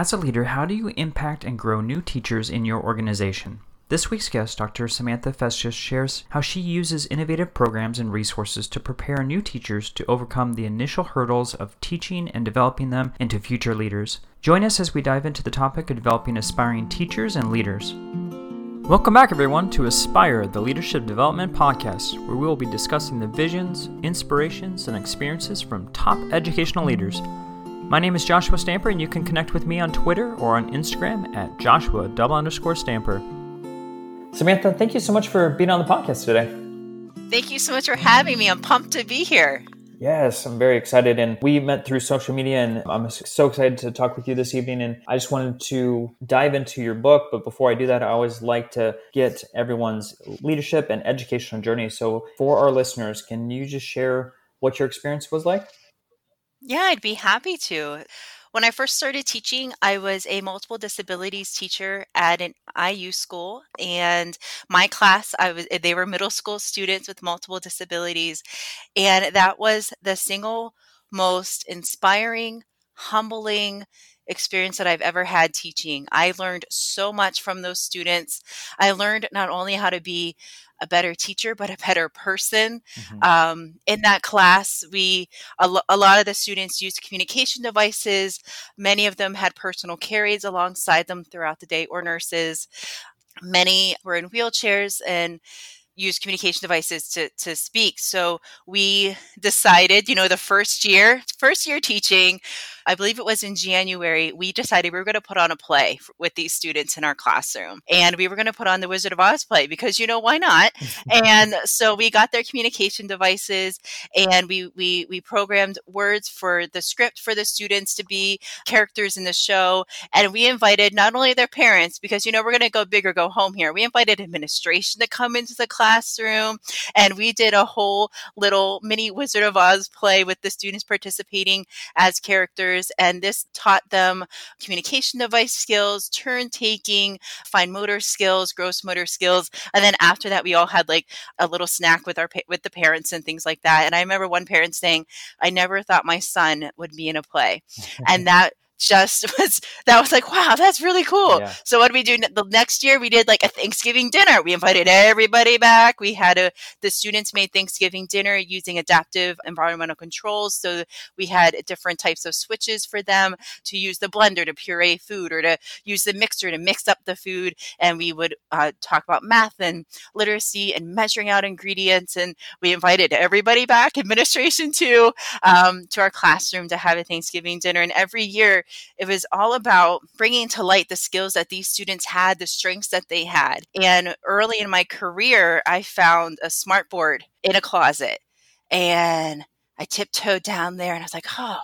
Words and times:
As 0.00 0.14
a 0.14 0.16
leader, 0.16 0.44
how 0.44 0.64
do 0.64 0.72
you 0.72 0.88
impact 0.96 1.44
and 1.44 1.58
grow 1.58 1.82
new 1.82 2.00
teachers 2.00 2.48
in 2.48 2.64
your 2.64 2.82
organization? 2.82 3.60
This 3.90 4.10
week's 4.10 4.30
guest, 4.30 4.56
Dr. 4.56 4.88
Samantha 4.88 5.30
Fecich, 5.30 5.74
shares 5.74 6.24
how 6.30 6.40
she 6.40 6.58
uses 6.58 7.04
innovative 7.08 7.52
programs 7.52 7.98
and 7.98 8.10
resources 8.10 8.66
to 8.68 8.80
prepare 8.80 9.22
new 9.22 9.42
teachers 9.42 9.90
to 9.90 10.06
overcome 10.06 10.54
the 10.54 10.64
initial 10.64 11.04
hurdles 11.04 11.52
of 11.52 11.78
teaching 11.82 12.30
and 12.30 12.46
developing 12.46 12.88
them 12.88 13.12
into 13.20 13.38
future 13.38 13.74
leaders. 13.74 14.20
Join 14.40 14.64
us 14.64 14.80
as 14.80 14.94
we 14.94 15.02
dive 15.02 15.26
into 15.26 15.42
the 15.42 15.50
topic 15.50 15.90
of 15.90 15.96
developing 15.96 16.38
aspiring 16.38 16.88
teachers 16.88 17.36
and 17.36 17.52
leaders. 17.52 17.94
Welcome 18.88 19.12
back, 19.12 19.32
everyone, 19.32 19.68
to 19.72 19.84
Aspire, 19.84 20.46
the 20.46 20.62
Leadership 20.62 21.04
Development 21.04 21.52
Podcast, 21.52 22.18
where 22.26 22.38
we 22.38 22.46
will 22.46 22.56
be 22.56 22.64
discussing 22.64 23.20
the 23.20 23.26
visions, 23.26 23.90
inspirations, 24.02 24.88
and 24.88 24.96
experiences 24.96 25.60
from 25.60 25.92
top 25.92 26.16
educational 26.32 26.86
leaders. 26.86 27.20
My 27.90 27.98
name 27.98 28.14
is 28.14 28.24
Joshua 28.24 28.56
Stamper, 28.56 28.88
and 28.88 29.00
you 29.00 29.08
can 29.08 29.24
connect 29.24 29.52
with 29.52 29.66
me 29.66 29.80
on 29.80 29.90
Twitter 29.90 30.36
or 30.36 30.54
on 30.54 30.70
Instagram 30.70 31.34
at 31.34 31.58
Joshua 31.58 32.06
double 32.06 32.36
underscore 32.36 32.76
Stamper. 32.76 33.18
Samantha, 34.32 34.72
thank 34.72 34.94
you 34.94 35.00
so 35.00 35.12
much 35.12 35.26
for 35.26 35.50
being 35.50 35.70
on 35.70 35.80
the 35.80 35.92
podcast 35.92 36.24
today. 36.24 36.46
Thank 37.30 37.50
you 37.50 37.58
so 37.58 37.72
much 37.72 37.86
for 37.86 37.96
having 37.96 38.38
me. 38.38 38.48
I'm 38.48 38.62
pumped 38.62 38.92
to 38.92 39.04
be 39.04 39.24
here. 39.24 39.64
Yes, 39.98 40.46
I'm 40.46 40.56
very 40.56 40.76
excited. 40.76 41.18
And 41.18 41.36
we 41.42 41.58
met 41.58 41.84
through 41.84 41.98
social 41.98 42.32
media, 42.32 42.58
and 42.58 42.84
I'm 42.86 43.10
so 43.10 43.48
excited 43.48 43.76
to 43.78 43.90
talk 43.90 44.16
with 44.16 44.28
you 44.28 44.36
this 44.36 44.54
evening. 44.54 44.82
And 44.82 45.02
I 45.08 45.16
just 45.16 45.32
wanted 45.32 45.58
to 45.62 46.14
dive 46.24 46.54
into 46.54 46.84
your 46.84 46.94
book. 46.94 47.30
But 47.32 47.42
before 47.42 47.72
I 47.72 47.74
do 47.74 47.88
that, 47.88 48.04
I 48.04 48.10
always 48.10 48.40
like 48.40 48.70
to 48.72 48.94
get 49.12 49.42
everyone's 49.52 50.14
leadership 50.42 50.90
and 50.90 51.04
educational 51.04 51.60
journey. 51.60 51.88
So, 51.88 52.24
for 52.38 52.56
our 52.56 52.70
listeners, 52.70 53.20
can 53.20 53.50
you 53.50 53.66
just 53.66 53.84
share 53.84 54.34
what 54.60 54.78
your 54.78 54.86
experience 54.86 55.32
was 55.32 55.44
like? 55.44 55.66
Yeah, 56.60 56.80
I'd 56.90 57.00
be 57.00 57.14
happy 57.14 57.56
to. 57.56 58.04
When 58.52 58.64
I 58.64 58.70
first 58.70 58.96
started 58.96 59.26
teaching, 59.26 59.72
I 59.80 59.98
was 59.98 60.26
a 60.28 60.40
multiple 60.40 60.76
disabilities 60.76 61.52
teacher 61.52 62.04
at 62.14 62.40
an 62.40 62.54
IU 62.74 63.12
school 63.12 63.62
and 63.78 64.36
my 64.68 64.86
class 64.88 65.34
I 65.38 65.52
was 65.52 65.66
they 65.82 65.94
were 65.94 66.04
middle 66.06 66.30
school 66.30 66.58
students 66.58 67.06
with 67.08 67.22
multiple 67.22 67.60
disabilities 67.60 68.42
and 68.96 69.34
that 69.34 69.58
was 69.58 69.92
the 70.02 70.16
single 70.16 70.74
most 71.12 71.64
inspiring, 71.68 72.64
humbling 72.94 73.84
experience 74.26 74.78
that 74.78 74.86
I've 74.86 75.00
ever 75.00 75.24
had 75.24 75.54
teaching. 75.54 76.06
I 76.12 76.32
learned 76.38 76.64
so 76.70 77.12
much 77.12 77.42
from 77.42 77.62
those 77.62 77.80
students. 77.80 78.42
I 78.78 78.92
learned 78.92 79.28
not 79.32 79.50
only 79.50 79.74
how 79.74 79.90
to 79.90 80.00
be 80.00 80.36
a 80.80 80.86
better 80.86 81.14
teacher, 81.14 81.54
but 81.54 81.70
a 81.70 81.76
better 81.76 82.08
person. 82.08 82.80
Mm-hmm. 82.94 83.22
Um, 83.22 83.74
in 83.86 84.00
that 84.02 84.22
class, 84.22 84.84
we 84.90 85.28
a, 85.58 85.68
lo- 85.68 85.80
a, 85.88 85.96
lot 85.96 86.18
of 86.18 86.24
the 86.24 86.34
students 86.34 86.80
used 86.80 87.02
communication 87.02 87.62
devices. 87.62 88.40
Many 88.76 89.06
of 89.06 89.16
them 89.16 89.34
had 89.34 89.54
personal 89.54 89.96
carries 89.96 90.44
alongside 90.44 91.06
them 91.06 91.24
throughout 91.24 91.60
the 91.60 91.66
day, 91.66 91.86
or 91.86 92.02
nurses. 92.02 92.68
Many 93.42 93.96
were 94.04 94.16
in 94.16 94.30
wheelchairs 94.30 95.00
and 95.06 95.40
use 95.96 96.18
communication 96.18 96.60
devices 96.62 97.08
to, 97.10 97.28
to 97.38 97.54
speak. 97.54 97.98
So 97.98 98.40
we 98.66 99.16
decided, 99.38 100.08
you 100.08 100.14
know, 100.14 100.28
the 100.28 100.36
first 100.36 100.84
year, 100.84 101.22
first 101.38 101.66
year 101.66 101.80
teaching, 101.80 102.40
I 102.86 102.94
believe 102.94 103.18
it 103.18 103.24
was 103.24 103.42
in 103.42 103.54
January, 103.54 104.32
we 104.32 104.52
decided 104.52 104.92
we 104.92 104.98
were 104.98 105.04
going 105.04 105.14
to 105.14 105.20
put 105.20 105.36
on 105.36 105.50
a 105.50 105.56
play 105.56 105.98
with 106.18 106.34
these 106.34 106.52
students 106.52 106.96
in 106.96 107.04
our 107.04 107.14
classroom. 107.14 107.80
And 107.90 108.16
we 108.16 108.28
were 108.28 108.36
going 108.36 108.46
to 108.46 108.52
put 108.52 108.66
on 108.66 108.80
the 108.80 108.88
Wizard 108.88 109.12
of 109.12 109.20
Oz 109.20 109.44
play 109.44 109.66
because, 109.66 109.98
you 109.98 110.06
know, 110.06 110.18
why 110.18 110.38
not? 110.38 110.72
and 111.24 111.54
so 111.64 111.94
we 111.94 112.10
got 112.10 112.32
their 112.32 112.42
communication 112.42 113.06
devices 113.06 113.78
and 114.16 114.48
we, 114.48 114.68
we, 114.76 115.06
we 115.08 115.20
programmed 115.20 115.78
words 115.86 116.28
for 116.28 116.66
the 116.66 116.82
script 116.82 117.20
for 117.20 117.34
the 117.34 117.44
students 117.44 117.94
to 117.94 118.04
be 118.04 118.40
characters 118.64 119.16
in 119.16 119.24
the 119.24 119.32
show. 119.32 119.84
And 120.14 120.32
we 120.32 120.48
invited 120.48 120.94
not 120.94 121.14
only 121.14 121.34
their 121.34 121.48
parents, 121.48 121.98
because, 121.98 122.24
you 122.24 122.32
know, 122.32 122.42
we're 122.42 122.52
going 122.52 122.60
to 122.60 122.70
go 122.70 122.84
big 122.84 123.06
or 123.06 123.12
go 123.12 123.28
home 123.28 123.54
here. 123.54 123.72
We 123.72 123.84
invited 123.84 124.20
administration 124.20 125.00
to 125.00 125.08
come 125.08 125.36
into 125.36 125.54
the 125.54 125.66
classroom 125.66 126.58
and 126.94 127.14
we 127.14 127.32
did 127.32 127.54
a 127.54 127.64
whole 127.64 128.10
little 128.36 128.80
mini 128.82 129.10
Wizard 129.10 129.42
of 129.42 129.56
Oz 129.56 129.88
play 129.88 130.24
with 130.24 130.40
the 130.40 130.50
students 130.50 130.84
participating 130.84 131.66
as 131.96 132.20
characters 132.20 132.69
and 132.98 133.22
this 133.22 133.46
taught 133.54 133.88
them 133.90 134.24
communication 134.62 135.20
device 135.20 135.52
skills, 135.52 136.08
turn 136.08 136.48
taking, 136.50 137.18
fine 137.44 137.70
motor 137.70 138.00
skills, 138.00 138.52
gross 138.52 138.84
motor 138.84 139.06
skills. 139.06 139.50
And 139.74 139.84
then 139.84 139.94
after 140.00 140.28
that, 140.28 140.44
we 140.44 140.54
all 140.54 140.66
had 140.66 140.88
like 140.88 141.06
a 141.38 141.46
little 141.46 141.66
snack 141.66 142.06
with 142.06 142.18
our 142.18 142.28
with 142.48 142.62
the 142.62 142.70
parents 142.70 143.12
and 143.12 143.24
things 143.24 143.44
like 143.46 143.62
that. 143.62 143.84
And 143.86 143.94
I 143.94 144.00
remember 144.00 144.28
one 144.28 144.46
parent 144.46 144.74
saying, 144.74 145.06
"I 145.40 145.50
never 145.50 145.82
thought 145.82 146.04
my 146.04 146.18
son 146.18 146.70
would 146.76 146.92
be 146.96 147.08
in 147.08 147.16
a 147.16 147.22
play," 147.22 147.62
and 148.06 148.26
that 148.26 148.54
just 148.80 149.24
was 149.38 149.60
that 149.86 150.00
was 150.00 150.12
like 150.12 150.30
wow 150.30 150.54
that's 150.56 150.80
really 150.80 151.04
cool. 151.04 151.40
Yeah. 151.40 151.52
so 151.64 151.78
what 151.78 151.88
did 151.88 151.94
we 151.94 152.02
do 152.02 152.18
the 152.18 152.44
next 152.50 152.82
year 152.82 152.98
we 152.98 153.10
did 153.10 153.28
like 153.28 153.42
a 153.42 153.48
thanksgiving 153.48 154.10
dinner. 154.10 154.42
We 154.42 154.54
invited 154.54 154.88
everybody 154.88 155.58
back. 155.58 156.00
We 156.00 156.14
had 156.14 156.38
a 156.38 156.50
the 156.80 156.90
students 156.90 157.34
made 157.34 157.52
thanksgiving 157.52 158.06
dinner 158.06 158.36
using 158.36 158.78
adaptive 158.78 159.38
environmental 159.44 159.96
controls. 159.96 160.54
So 160.54 160.84
we 161.16 161.26
had 161.26 161.54
different 161.66 161.98
types 161.98 162.24
of 162.24 162.34
switches 162.34 162.84
for 162.84 163.02
them 163.02 163.36
to 163.64 163.76
use 163.76 163.98
the 163.98 164.08
blender 164.08 164.44
to 164.46 164.54
puree 164.54 164.96
food 164.96 165.32
or 165.32 165.42
to 165.42 165.58
use 165.84 166.04
the 166.04 166.12
mixer 166.12 166.50
to 166.50 166.58
mix 166.58 166.88
up 166.88 166.98
the 167.04 167.16
food. 167.16 167.54
And 167.78 167.98
we 167.98 168.12
would 168.12 168.34
uh, 168.50 168.72
talk 168.80 169.04
about 169.04 169.22
math 169.22 169.54
and 169.58 169.84
literacy 170.14 170.74
and 170.74 170.94
measuring 170.94 171.28
out 171.28 171.44
ingredients. 171.44 172.16
And 172.16 172.34
we 172.60 172.72
invited 172.72 173.12
everybody 173.12 173.66
back 173.66 173.98
administration 173.98 174.72
too 174.72 175.12
um, 175.42 175.86
to 175.90 176.00
our 176.00 176.10
classroom 176.10 176.68
to 176.68 176.76
have 176.76 176.98
a 176.98 177.04
thanksgiving 177.04 177.58
dinner. 177.58 177.80
And 177.80 177.92
every 177.92 178.22
year 178.22 178.64
it 178.98 179.06
was 179.06 179.26
all 179.32 179.54
about 179.54 180.02
bringing 180.16 180.48
to 180.48 180.62
light 180.62 180.88
the 180.88 180.96
skills 180.96 181.34
that 181.34 181.48
these 181.48 181.68
students 181.68 182.06
had, 182.06 182.38
the 182.38 182.46
strengths 182.46 182.88
that 182.88 183.08
they 183.08 183.24
had. 183.24 183.64
And 183.80 184.16
early 184.24 184.60
in 184.60 184.70
my 184.70 184.84
career, 184.84 185.62
I 185.66 185.82
found 185.82 186.38
a 186.42 186.48
smartboard 186.48 187.20
in 187.42 187.56
a 187.56 187.60
closet 187.60 188.18
and 188.70 189.44
I 189.78 189.84
tiptoed 189.84 190.42
down 190.42 190.76
there 190.76 190.94
and 190.94 191.02
I 191.02 191.06
was 191.06 191.14
like, 191.14 191.26
oh, 191.38 191.60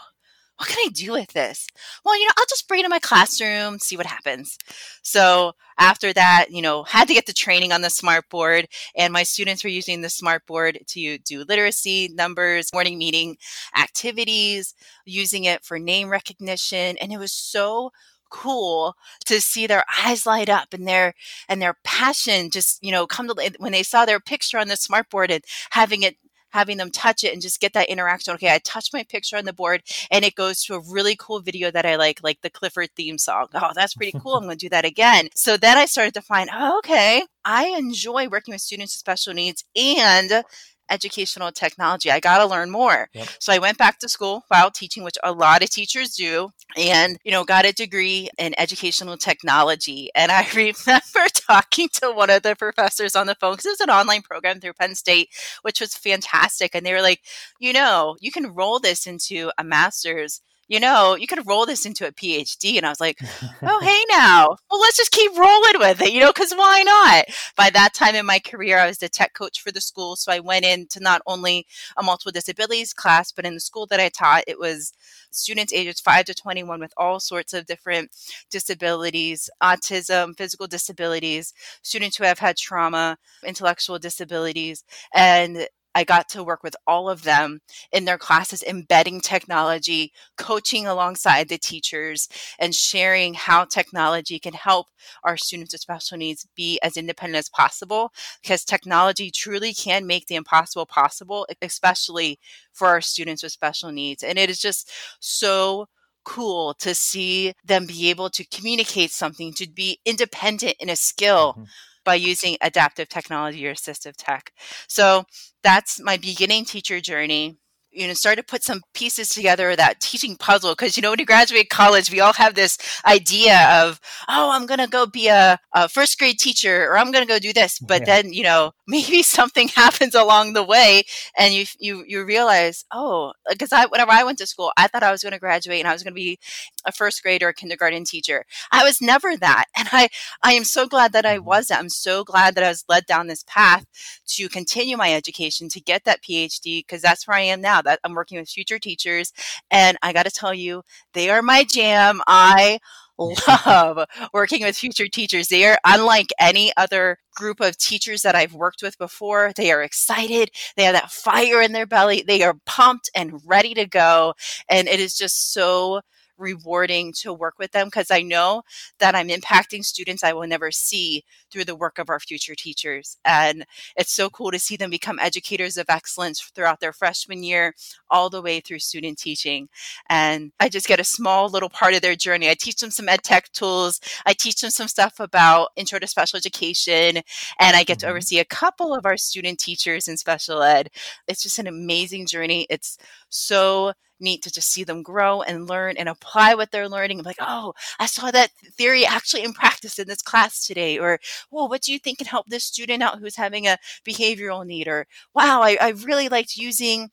what 0.59 0.69
can 0.69 0.79
I 0.87 0.91
do 0.91 1.13
with 1.13 1.33
this? 1.33 1.67
Well, 2.05 2.19
you 2.19 2.27
know, 2.27 2.33
I'll 2.39 2.47
just 2.49 2.67
bring 2.67 2.81
it 2.81 2.85
to 2.85 2.89
my 2.89 2.99
classroom, 2.99 3.79
see 3.79 3.97
what 3.97 4.07
happens. 4.07 4.57
So 5.03 5.53
after 5.79 6.13
that, 6.15 6.47
you 6.51 6.63
know, 6.63 6.83
had 6.85 7.09
to 7.09 7.15
get 7.15 7.27
the 7.27 7.33
training 7.33 7.73
on 7.73 7.83
the 7.83 7.89
smartboard, 7.89 8.67
and 8.97 9.13
my 9.13 9.23
students 9.23 9.63
were 9.63 9.71
using 9.71 10.01
the 10.01 10.09
smartboard 10.09 10.87
to 10.87 11.19
do 11.19 11.45
literacy, 11.45 12.11
numbers, 12.15 12.73
morning 12.73 12.97
meeting 12.97 13.37
activities, 13.79 14.75
using 15.05 15.45
it 15.45 15.65
for 15.65 15.79
name 15.79 16.09
recognition, 16.09 16.97
and 16.99 17.13
it 17.13 17.19
was 17.19 17.33
so 17.33 17.91
cool 18.31 18.95
to 19.25 19.41
see 19.41 19.67
their 19.67 19.85
eyes 20.05 20.27
light 20.27 20.49
up 20.49 20.75
and 20.75 20.87
their 20.89 21.15
and 21.49 21.63
their 21.63 21.77
passion 21.85 22.51
just 22.51 22.83
you 22.83 22.91
know 22.91 23.07
come 23.07 23.29
to 23.29 23.53
when 23.59 23.71
they 23.71 23.85
saw 23.85 24.05
their 24.05 24.19
picture 24.19 24.59
on 24.59 24.67
the 24.67 24.75
smartboard 24.75 25.31
and 25.31 25.45
having 25.71 26.03
it 26.03 26.17
having 26.57 26.79
them 26.79 26.91
touch 26.91 27.23
it 27.23 27.35
and 27.35 27.43
just 27.43 27.61
get 27.61 27.75
that 27.75 27.91
interaction. 27.91 28.33
Okay, 28.33 28.53
I 28.53 28.59
touch 28.59 28.91
my 28.91 29.03
picture 29.03 29.37
on 29.37 29.45
the 29.45 29.53
board 29.53 29.83
and 30.11 30.25
it 30.25 30.35
goes 30.35 30.65
to 30.65 30.75
a 30.75 30.81
really 30.81 31.15
cool 31.15 31.41
video 31.41 31.71
that 31.71 31.85
I 31.85 31.97
like, 31.97 32.23
like 32.23 32.41
the 32.41 32.49
Clifford 32.49 32.89
theme 32.97 33.19
song. 33.19 33.49
Oh, 33.53 33.73
that's 33.75 33.95
pretty 33.95 34.19
cool. 34.19 34.37
I'm 34.37 34.45
going 34.45 34.57
to 34.57 34.67
do 34.67 34.71
that 34.71 34.87
again. 34.87 35.29
So 35.35 35.59
then 35.59 35.77
I 35.77 35.85
started 35.85 36.15
to 36.15 36.23
find, 36.23 36.49
oh, 36.51 36.79
okay, 36.79 37.25
I 37.45 37.67
enjoy 37.67 38.29
working 38.29 38.55
with 38.55 38.63
students 38.63 38.95
with 38.95 39.01
special 39.01 39.35
needs 39.35 39.65
and 39.77 40.45
educational 40.91 41.53
technology. 41.53 42.11
I 42.11 42.21
got 42.21 42.39
to 42.39 42.47
learn 42.47 42.71
more. 42.71 43.09
Yep. 43.13 43.29
So 43.41 43.53
I 43.53 43.59
went 43.59 43.79
back 43.79 43.99
to 44.01 44.09
school 44.09 44.45
while 44.49 44.71
teaching, 44.71 45.03
which 45.03 45.17
a 45.23 45.33
lot 45.33 45.63
of 45.63 45.71
teachers 45.71 46.15
do, 46.15 46.51
and, 46.77 47.19
you 47.25 47.31
know, 47.31 47.45
got 47.45 47.67
a 47.67 47.73
degree 47.73 48.29
in 48.39 48.55
educational 48.59 49.17
technology. 49.17 50.11
And 50.15 50.33
I 50.33 50.47
remember 50.55 51.29
talking 51.35 51.89
to 51.95 52.13
one 52.13 52.31
of 52.31 52.43
the 52.43 52.57
professors 52.57 53.17
on 53.17 53.27
the 53.27 53.35
phone 53.35 53.53
because 53.53 53.67
it 53.67 53.71
was 53.71 53.81
an 53.81 53.91
online 53.91 54.23
program 54.23 54.61
through 54.61 54.75
Penn 54.75 54.95
State, 54.95 55.31
which 55.63 55.81
was 55.81 55.95
fantastic. 55.95 56.75
And 56.75 56.85
they 56.85 56.93
were 56.93 57.03
like, 57.03 57.23
you 57.59 57.73
know, 57.73 58.17
you 58.21 58.31
can 58.31 58.55
roll 58.55 58.79
this 58.79 59.07
into 59.07 59.51
a 59.59 59.65
master's 59.65 60.41
you 60.69 60.81
know, 60.81 61.15
you 61.15 61.27
could 61.27 61.47
roll 61.47 61.67
this 61.67 61.87
into 61.87 62.07
a 62.07 62.13
PhD. 62.13 62.77
And 62.77 62.87
I 62.87 62.89
was 62.89 63.01
like, 63.01 63.19
oh, 63.63 63.81
hey 63.83 64.05
now, 64.11 64.57
well, 64.71 64.81
let's 64.81 64.97
just 64.97 65.13
keep 65.13 65.37
rolling 65.37 65.79
with 65.79 66.03
it, 66.03 66.13
you 66.13 66.21
know, 66.21 66.33
because 66.33 66.53
why 66.53 66.83
not? 66.83 67.27
By 67.57 67.71
that 67.71 67.95
time 67.95 68.15
in 68.15 68.27
my 68.27 68.39
career, 68.39 68.79
I 68.79 68.87
was 68.87 68.99
the 68.99 69.09
tech 69.09 69.35
coach 69.35 69.61
for 69.61 69.71
the 69.71 69.81
school. 69.81 70.17
So 70.17 70.33
I 70.33 70.41
went 70.41 70.65
into 70.65 71.01
not 71.01 71.23
only 71.27 71.67
a 71.97 72.03
multiple 72.03 72.33
disabilities 72.33 72.93
class, 72.93 73.31
but 73.33 73.47
in 73.47 73.55
the 73.55 73.61
school 73.61 73.87
that 73.87 74.01
I 74.01 74.09
taught, 74.09 74.45
it 74.47 74.59
was 74.59 74.93
students 75.31 75.73
ages 75.73 76.01
5 76.01 76.25
to 76.27 76.35
21 76.35 76.81
with 76.81 76.95
all 76.97 77.21
sorts 77.21 77.53
of 77.53 77.67
different 77.67 78.11
disabilities 78.51 79.51
autism 79.63 80.37
physical 80.37 80.67
disabilities 80.67 81.53
students 81.83 82.17
who 82.17 82.25
have 82.25 82.39
had 82.39 82.57
trauma 82.57 83.19
intellectual 83.45 83.99
disabilities 83.99 84.83
and 85.15 85.69
I 85.97 86.05
got 86.05 86.29
to 86.31 86.45
work 86.45 86.63
with 86.63 86.77
all 86.87 87.09
of 87.09 87.23
them 87.23 87.61
in 87.91 88.05
their 88.05 88.19
classes, 88.19 88.63
embedding 88.63 89.23
technology, 89.23 90.13
coaching 90.37 90.87
alongside 90.87 91.49
the 91.49 91.57
teachers, 91.57 92.29
and 92.59 92.75
sharing 92.75 93.33
how 93.33 93.65
technology 93.65 94.39
can 94.39 94.53
help 94.53 94.89
our 95.25 95.39
students 95.39 95.73
with 95.73 95.81
special 95.81 96.19
needs 96.19 96.47
be 96.55 96.79
as 96.83 96.99
independent 96.99 97.39
as 97.39 97.49
possible. 97.49 98.13
Because 98.43 98.63
technology 98.63 99.31
truly 99.31 99.73
can 99.73 100.07
make 100.07 100.27
the 100.27 100.35
impossible 100.35 100.85
possible, 100.85 101.49
especially 101.63 102.39
for 102.75 102.89
our 102.89 103.01
students 103.01 103.43
with 103.43 103.53
special 103.53 103.91
needs. 103.91 104.23
And 104.23 104.39
it 104.39 104.51
is 104.51 104.61
just 104.61 104.91
so 105.19 105.87
cool 106.25 106.75
to 106.75 106.95
see 106.95 107.55
them 107.65 107.87
be 107.87 108.11
able 108.11 108.29
to 108.29 108.45
communicate 108.49 109.13
something, 109.13 109.55
to 109.55 109.67
be 109.67 109.99
independent 110.05 110.75
in 110.79 110.91
a 110.91 110.97
skill. 110.97 111.55
Mm-hmm 111.55 111.65
by 112.07 112.15
using 112.17 112.57
adaptive 112.63 113.11
technology 113.11 113.69
or 113.69 113.75
assistive 113.75 114.15
tech. 114.17 114.53
So 114.89 115.25
that's 115.63 116.01
my 116.01 116.17
beginning 116.17 116.65
teacher 116.65 117.01
journey 117.03 117.59
you 117.97 118.07
know 118.07 118.13
start 118.13 118.37
to 118.37 118.45
put 118.45 118.63
some 118.63 118.83
pieces 118.93 119.31
together 119.31 119.75
that 119.75 120.01
teaching 120.01 120.37
puzzle 120.37 120.73
because 120.73 120.97
you 120.97 121.03
know 121.03 121.11
when 121.11 121.19
you 121.19 121.25
graduate 121.25 121.71
college 121.71 122.11
we 122.11 122.21
all 122.21 122.35
have 122.35 122.55
this 122.55 122.79
idea 123.07 123.69
of 123.83 123.99
oh 124.29 124.51
i'm 124.53 124.67
going 124.67 124.79
to 124.79 124.87
go 124.87 125.07
be 125.07 125.29
a, 125.29 125.59
a, 125.73 125.89
first 125.89 126.19
grade 126.19 126.39
teacher 126.39 126.91
or 126.91 126.99
i'm 126.99 127.11
going 127.11 127.27
to 127.27 127.33
go 127.33 127.39
do 127.39 127.53
this 127.53 127.79
but 127.79 128.03
yeah. 128.03 128.23
then 128.23 128.33
you 128.33 128.43
know 128.43 128.73
maybe 128.87 129.23
something 129.23 129.69
happens 129.69 130.15
along 130.15 130.53
the 130.53 130.63
way 130.63 131.03
and 131.39 131.55
you 131.55 131.65
you 131.79 132.05
you 132.07 132.25
realize 132.25 132.85
oh 132.93 133.33
because 133.49 133.73
i 133.73 133.87
whenever 133.87 134.13
i 134.13 134.23
went 134.23 134.39
to 134.39 134.47
school 134.47 134.71
i 134.77 134.87
thought 134.87 135.03
i 135.03 135.11
was 135.11 135.23
going 135.23 135.33
to 135.33 135.39
graduate 135.39 135.81
and 135.81 135.89
i 135.89 135.93
was 135.93 136.03
going 136.03 136.13
to 136.13 136.15
be 136.15 136.39
a 136.85 136.93
first 136.93 137.23
grade 137.23 137.43
or 137.43 137.49
a 137.49 137.55
kindergarten 137.55 138.05
teacher 138.05 138.45
i 138.73 138.85
was 138.85 139.01
never 139.01 139.37
that 139.37 139.65
and 139.77 139.89
i 139.93 140.09
i 140.43 140.53
am 140.53 140.65
so 140.65 140.87
glad 140.87 141.13
that 141.13 141.25
i 141.25 141.37
mm-hmm. 141.37 141.47
was 141.47 141.69
that 141.69 141.81
i'm 141.81 141.89
so 141.89 142.23
glad 142.23 142.55
that 142.55 142.65
i 142.65 142.69
was 142.69 142.85
led 142.89 143.07
down 143.07 143.27
this 143.27 143.45
path 143.47 143.87
to 144.27 144.49
continue 144.49 144.97
my 144.97 145.15
education 145.15 145.69
to 145.69 145.81
get 145.81 146.05
that 146.05 146.23
phd 146.23 146.63
because 146.65 147.01
that's 147.01 147.27
where 147.27 147.37
i 147.37 147.41
am 147.41 147.61
now 147.61 147.81
that 147.87 148.01
I'm 148.05 148.15
working 148.15 148.39
with 148.39 148.49
future 148.49 148.79
teachers. 148.79 149.33
And 149.71 149.97
I 150.03 150.13
got 150.13 150.25
to 150.25 150.31
tell 150.31 150.55
you, 150.55 150.83
they 151.15 151.31
are 151.31 151.43
my 151.43 151.65
jam. 151.65 152.21
I 152.27 152.79
love 153.19 154.07
working 154.33 154.63
with 154.63 154.77
future 154.77 155.09
teachers. 155.09 155.49
They 155.49 155.65
are 155.67 155.79
unlike 155.85 156.31
any 156.39 156.73
other 156.77 157.19
group 157.35 157.61
of 157.61 157.77
teachers 157.77 158.23
that 158.23 158.35
I've 158.35 158.55
worked 158.55 158.83
with 158.83 158.99
before. 158.99 159.53
They 159.55 159.71
are 159.73 159.83
excited. 159.83 160.51
They 160.77 160.85
have 160.85 160.95
that 160.95 161.11
fire 161.11 161.61
in 161.63 161.73
their 161.73 161.87
belly. 161.87 162.23
They 162.27 162.43
are 162.43 162.57
pumped 162.67 163.11
and 163.15 163.41
ready 163.45 163.75
to 163.75 163.87
go. 163.87 164.35
And 164.69 164.89
it 164.89 165.01
is 165.01 165.17
just 165.17 165.53
so 165.53 166.03
rewarding 166.39 167.13
to 167.13 167.33
work 167.33 167.55
with 167.59 167.73
them 167.73 167.87
because 167.89 168.11
I 168.11 168.23
know 168.23 168.63
that 168.99 169.15
I'm 169.15 169.29
impacting 169.29 169.85
students 169.85 170.25
I 170.25 170.33
will 170.33 170.47
never 170.47 170.71
see 170.71 171.25
through 171.51 171.65
the 171.65 171.77
work 171.77 171.99
of 171.99 172.11
our 172.11 172.21
future 172.21 172.55
teachers. 172.55 173.17
And 173.25 173.67
it's 173.97 174.13
so 174.13 174.29
cool 174.31 174.51
to 174.51 174.59
see 174.59 174.77
them 174.77 174.91
become 174.91 175.19
educators 175.19 175.77
of 175.77 175.87
excellence 175.89 176.41
throughout 176.41 176.81
their 176.81 176.93
freshman 176.93 177.43
year, 177.43 177.75
all 178.11 178.31
the 178.31 178.43
way 178.43 178.61
through 178.61 178.81
student 178.81 179.19
teaching. 179.19 179.69
And 180.09 180.53
I 180.61 180.69
just 180.69 180.89
get 180.89 181.01
a 181.01 181.05
small 181.05 181.49
little 181.49 181.71
part 181.71 181.95
of 181.95 182.03
their 182.03 182.17
journey. 182.17 182.49
I 182.49 182.55
teach 182.55 182.77
them 182.77 182.91
some 182.91 183.09
ed 183.09 183.23
tech 183.23 183.51
tools, 183.53 184.01
I 184.25 184.33
teach 184.33 184.61
them 184.61 184.71
some 184.71 184.89
stuff 184.89 185.21
about 185.21 185.69
intro 185.77 185.99
to 185.99 186.07
special 186.07 186.37
education, 186.37 187.23
and 187.59 187.77
I 187.77 187.85
get 187.85 187.99
to 188.01 188.07
mm-hmm. 188.07 188.11
oversee 188.13 188.39
a 188.39 188.45
couple 188.45 188.95
of 188.95 189.07
our 189.07 189.17
student 189.17 189.59
teachers 189.59 190.09
in 190.09 190.17
special 190.17 190.63
ed. 190.63 190.91
It's 191.29 191.43
just 191.43 191.59
an 191.59 191.67
amazing 191.67 192.27
journey. 192.27 192.67
It's 192.71 192.99
so 193.29 193.93
neat 194.21 194.43
to 194.43 194.53
just 194.53 194.71
see 194.71 194.85
them 194.85 195.03
grow 195.03 195.43
and 195.43 195.69
learn 195.69 195.97
and 195.97 196.09
apply 196.09 196.55
what 196.55 196.71
they're 196.71 196.89
learning. 196.89 197.19
I'm 197.19 197.25
like, 197.25 197.37
oh, 197.41 197.75
I 197.99 198.07
saw 198.07 198.31
that 198.31 198.51
theory 198.77 199.05
actually 199.05 199.45
in 199.45 199.53
practice 199.53 199.99
in 199.99 200.09
this 200.09 200.23
class 200.23 200.67
today. 200.67 200.99
Or, 200.99 201.19
well, 201.51 201.69
what 201.69 201.83
do 201.83 201.93
you 201.93 201.99
think 201.99 202.19
can 202.19 202.27
help 202.27 202.47
this 202.47 202.65
student 202.65 203.03
out 203.03 203.19
who's 203.19 203.37
having 203.37 203.67
a 203.67 203.79
behavioral 204.07 204.67
need? 204.67 204.89
Or, 204.89 205.07
wow, 205.35 205.63
I, 205.63 205.77
I 205.81 205.91
really 205.91 206.29
liked 206.29 206.57
using 206.57 207.11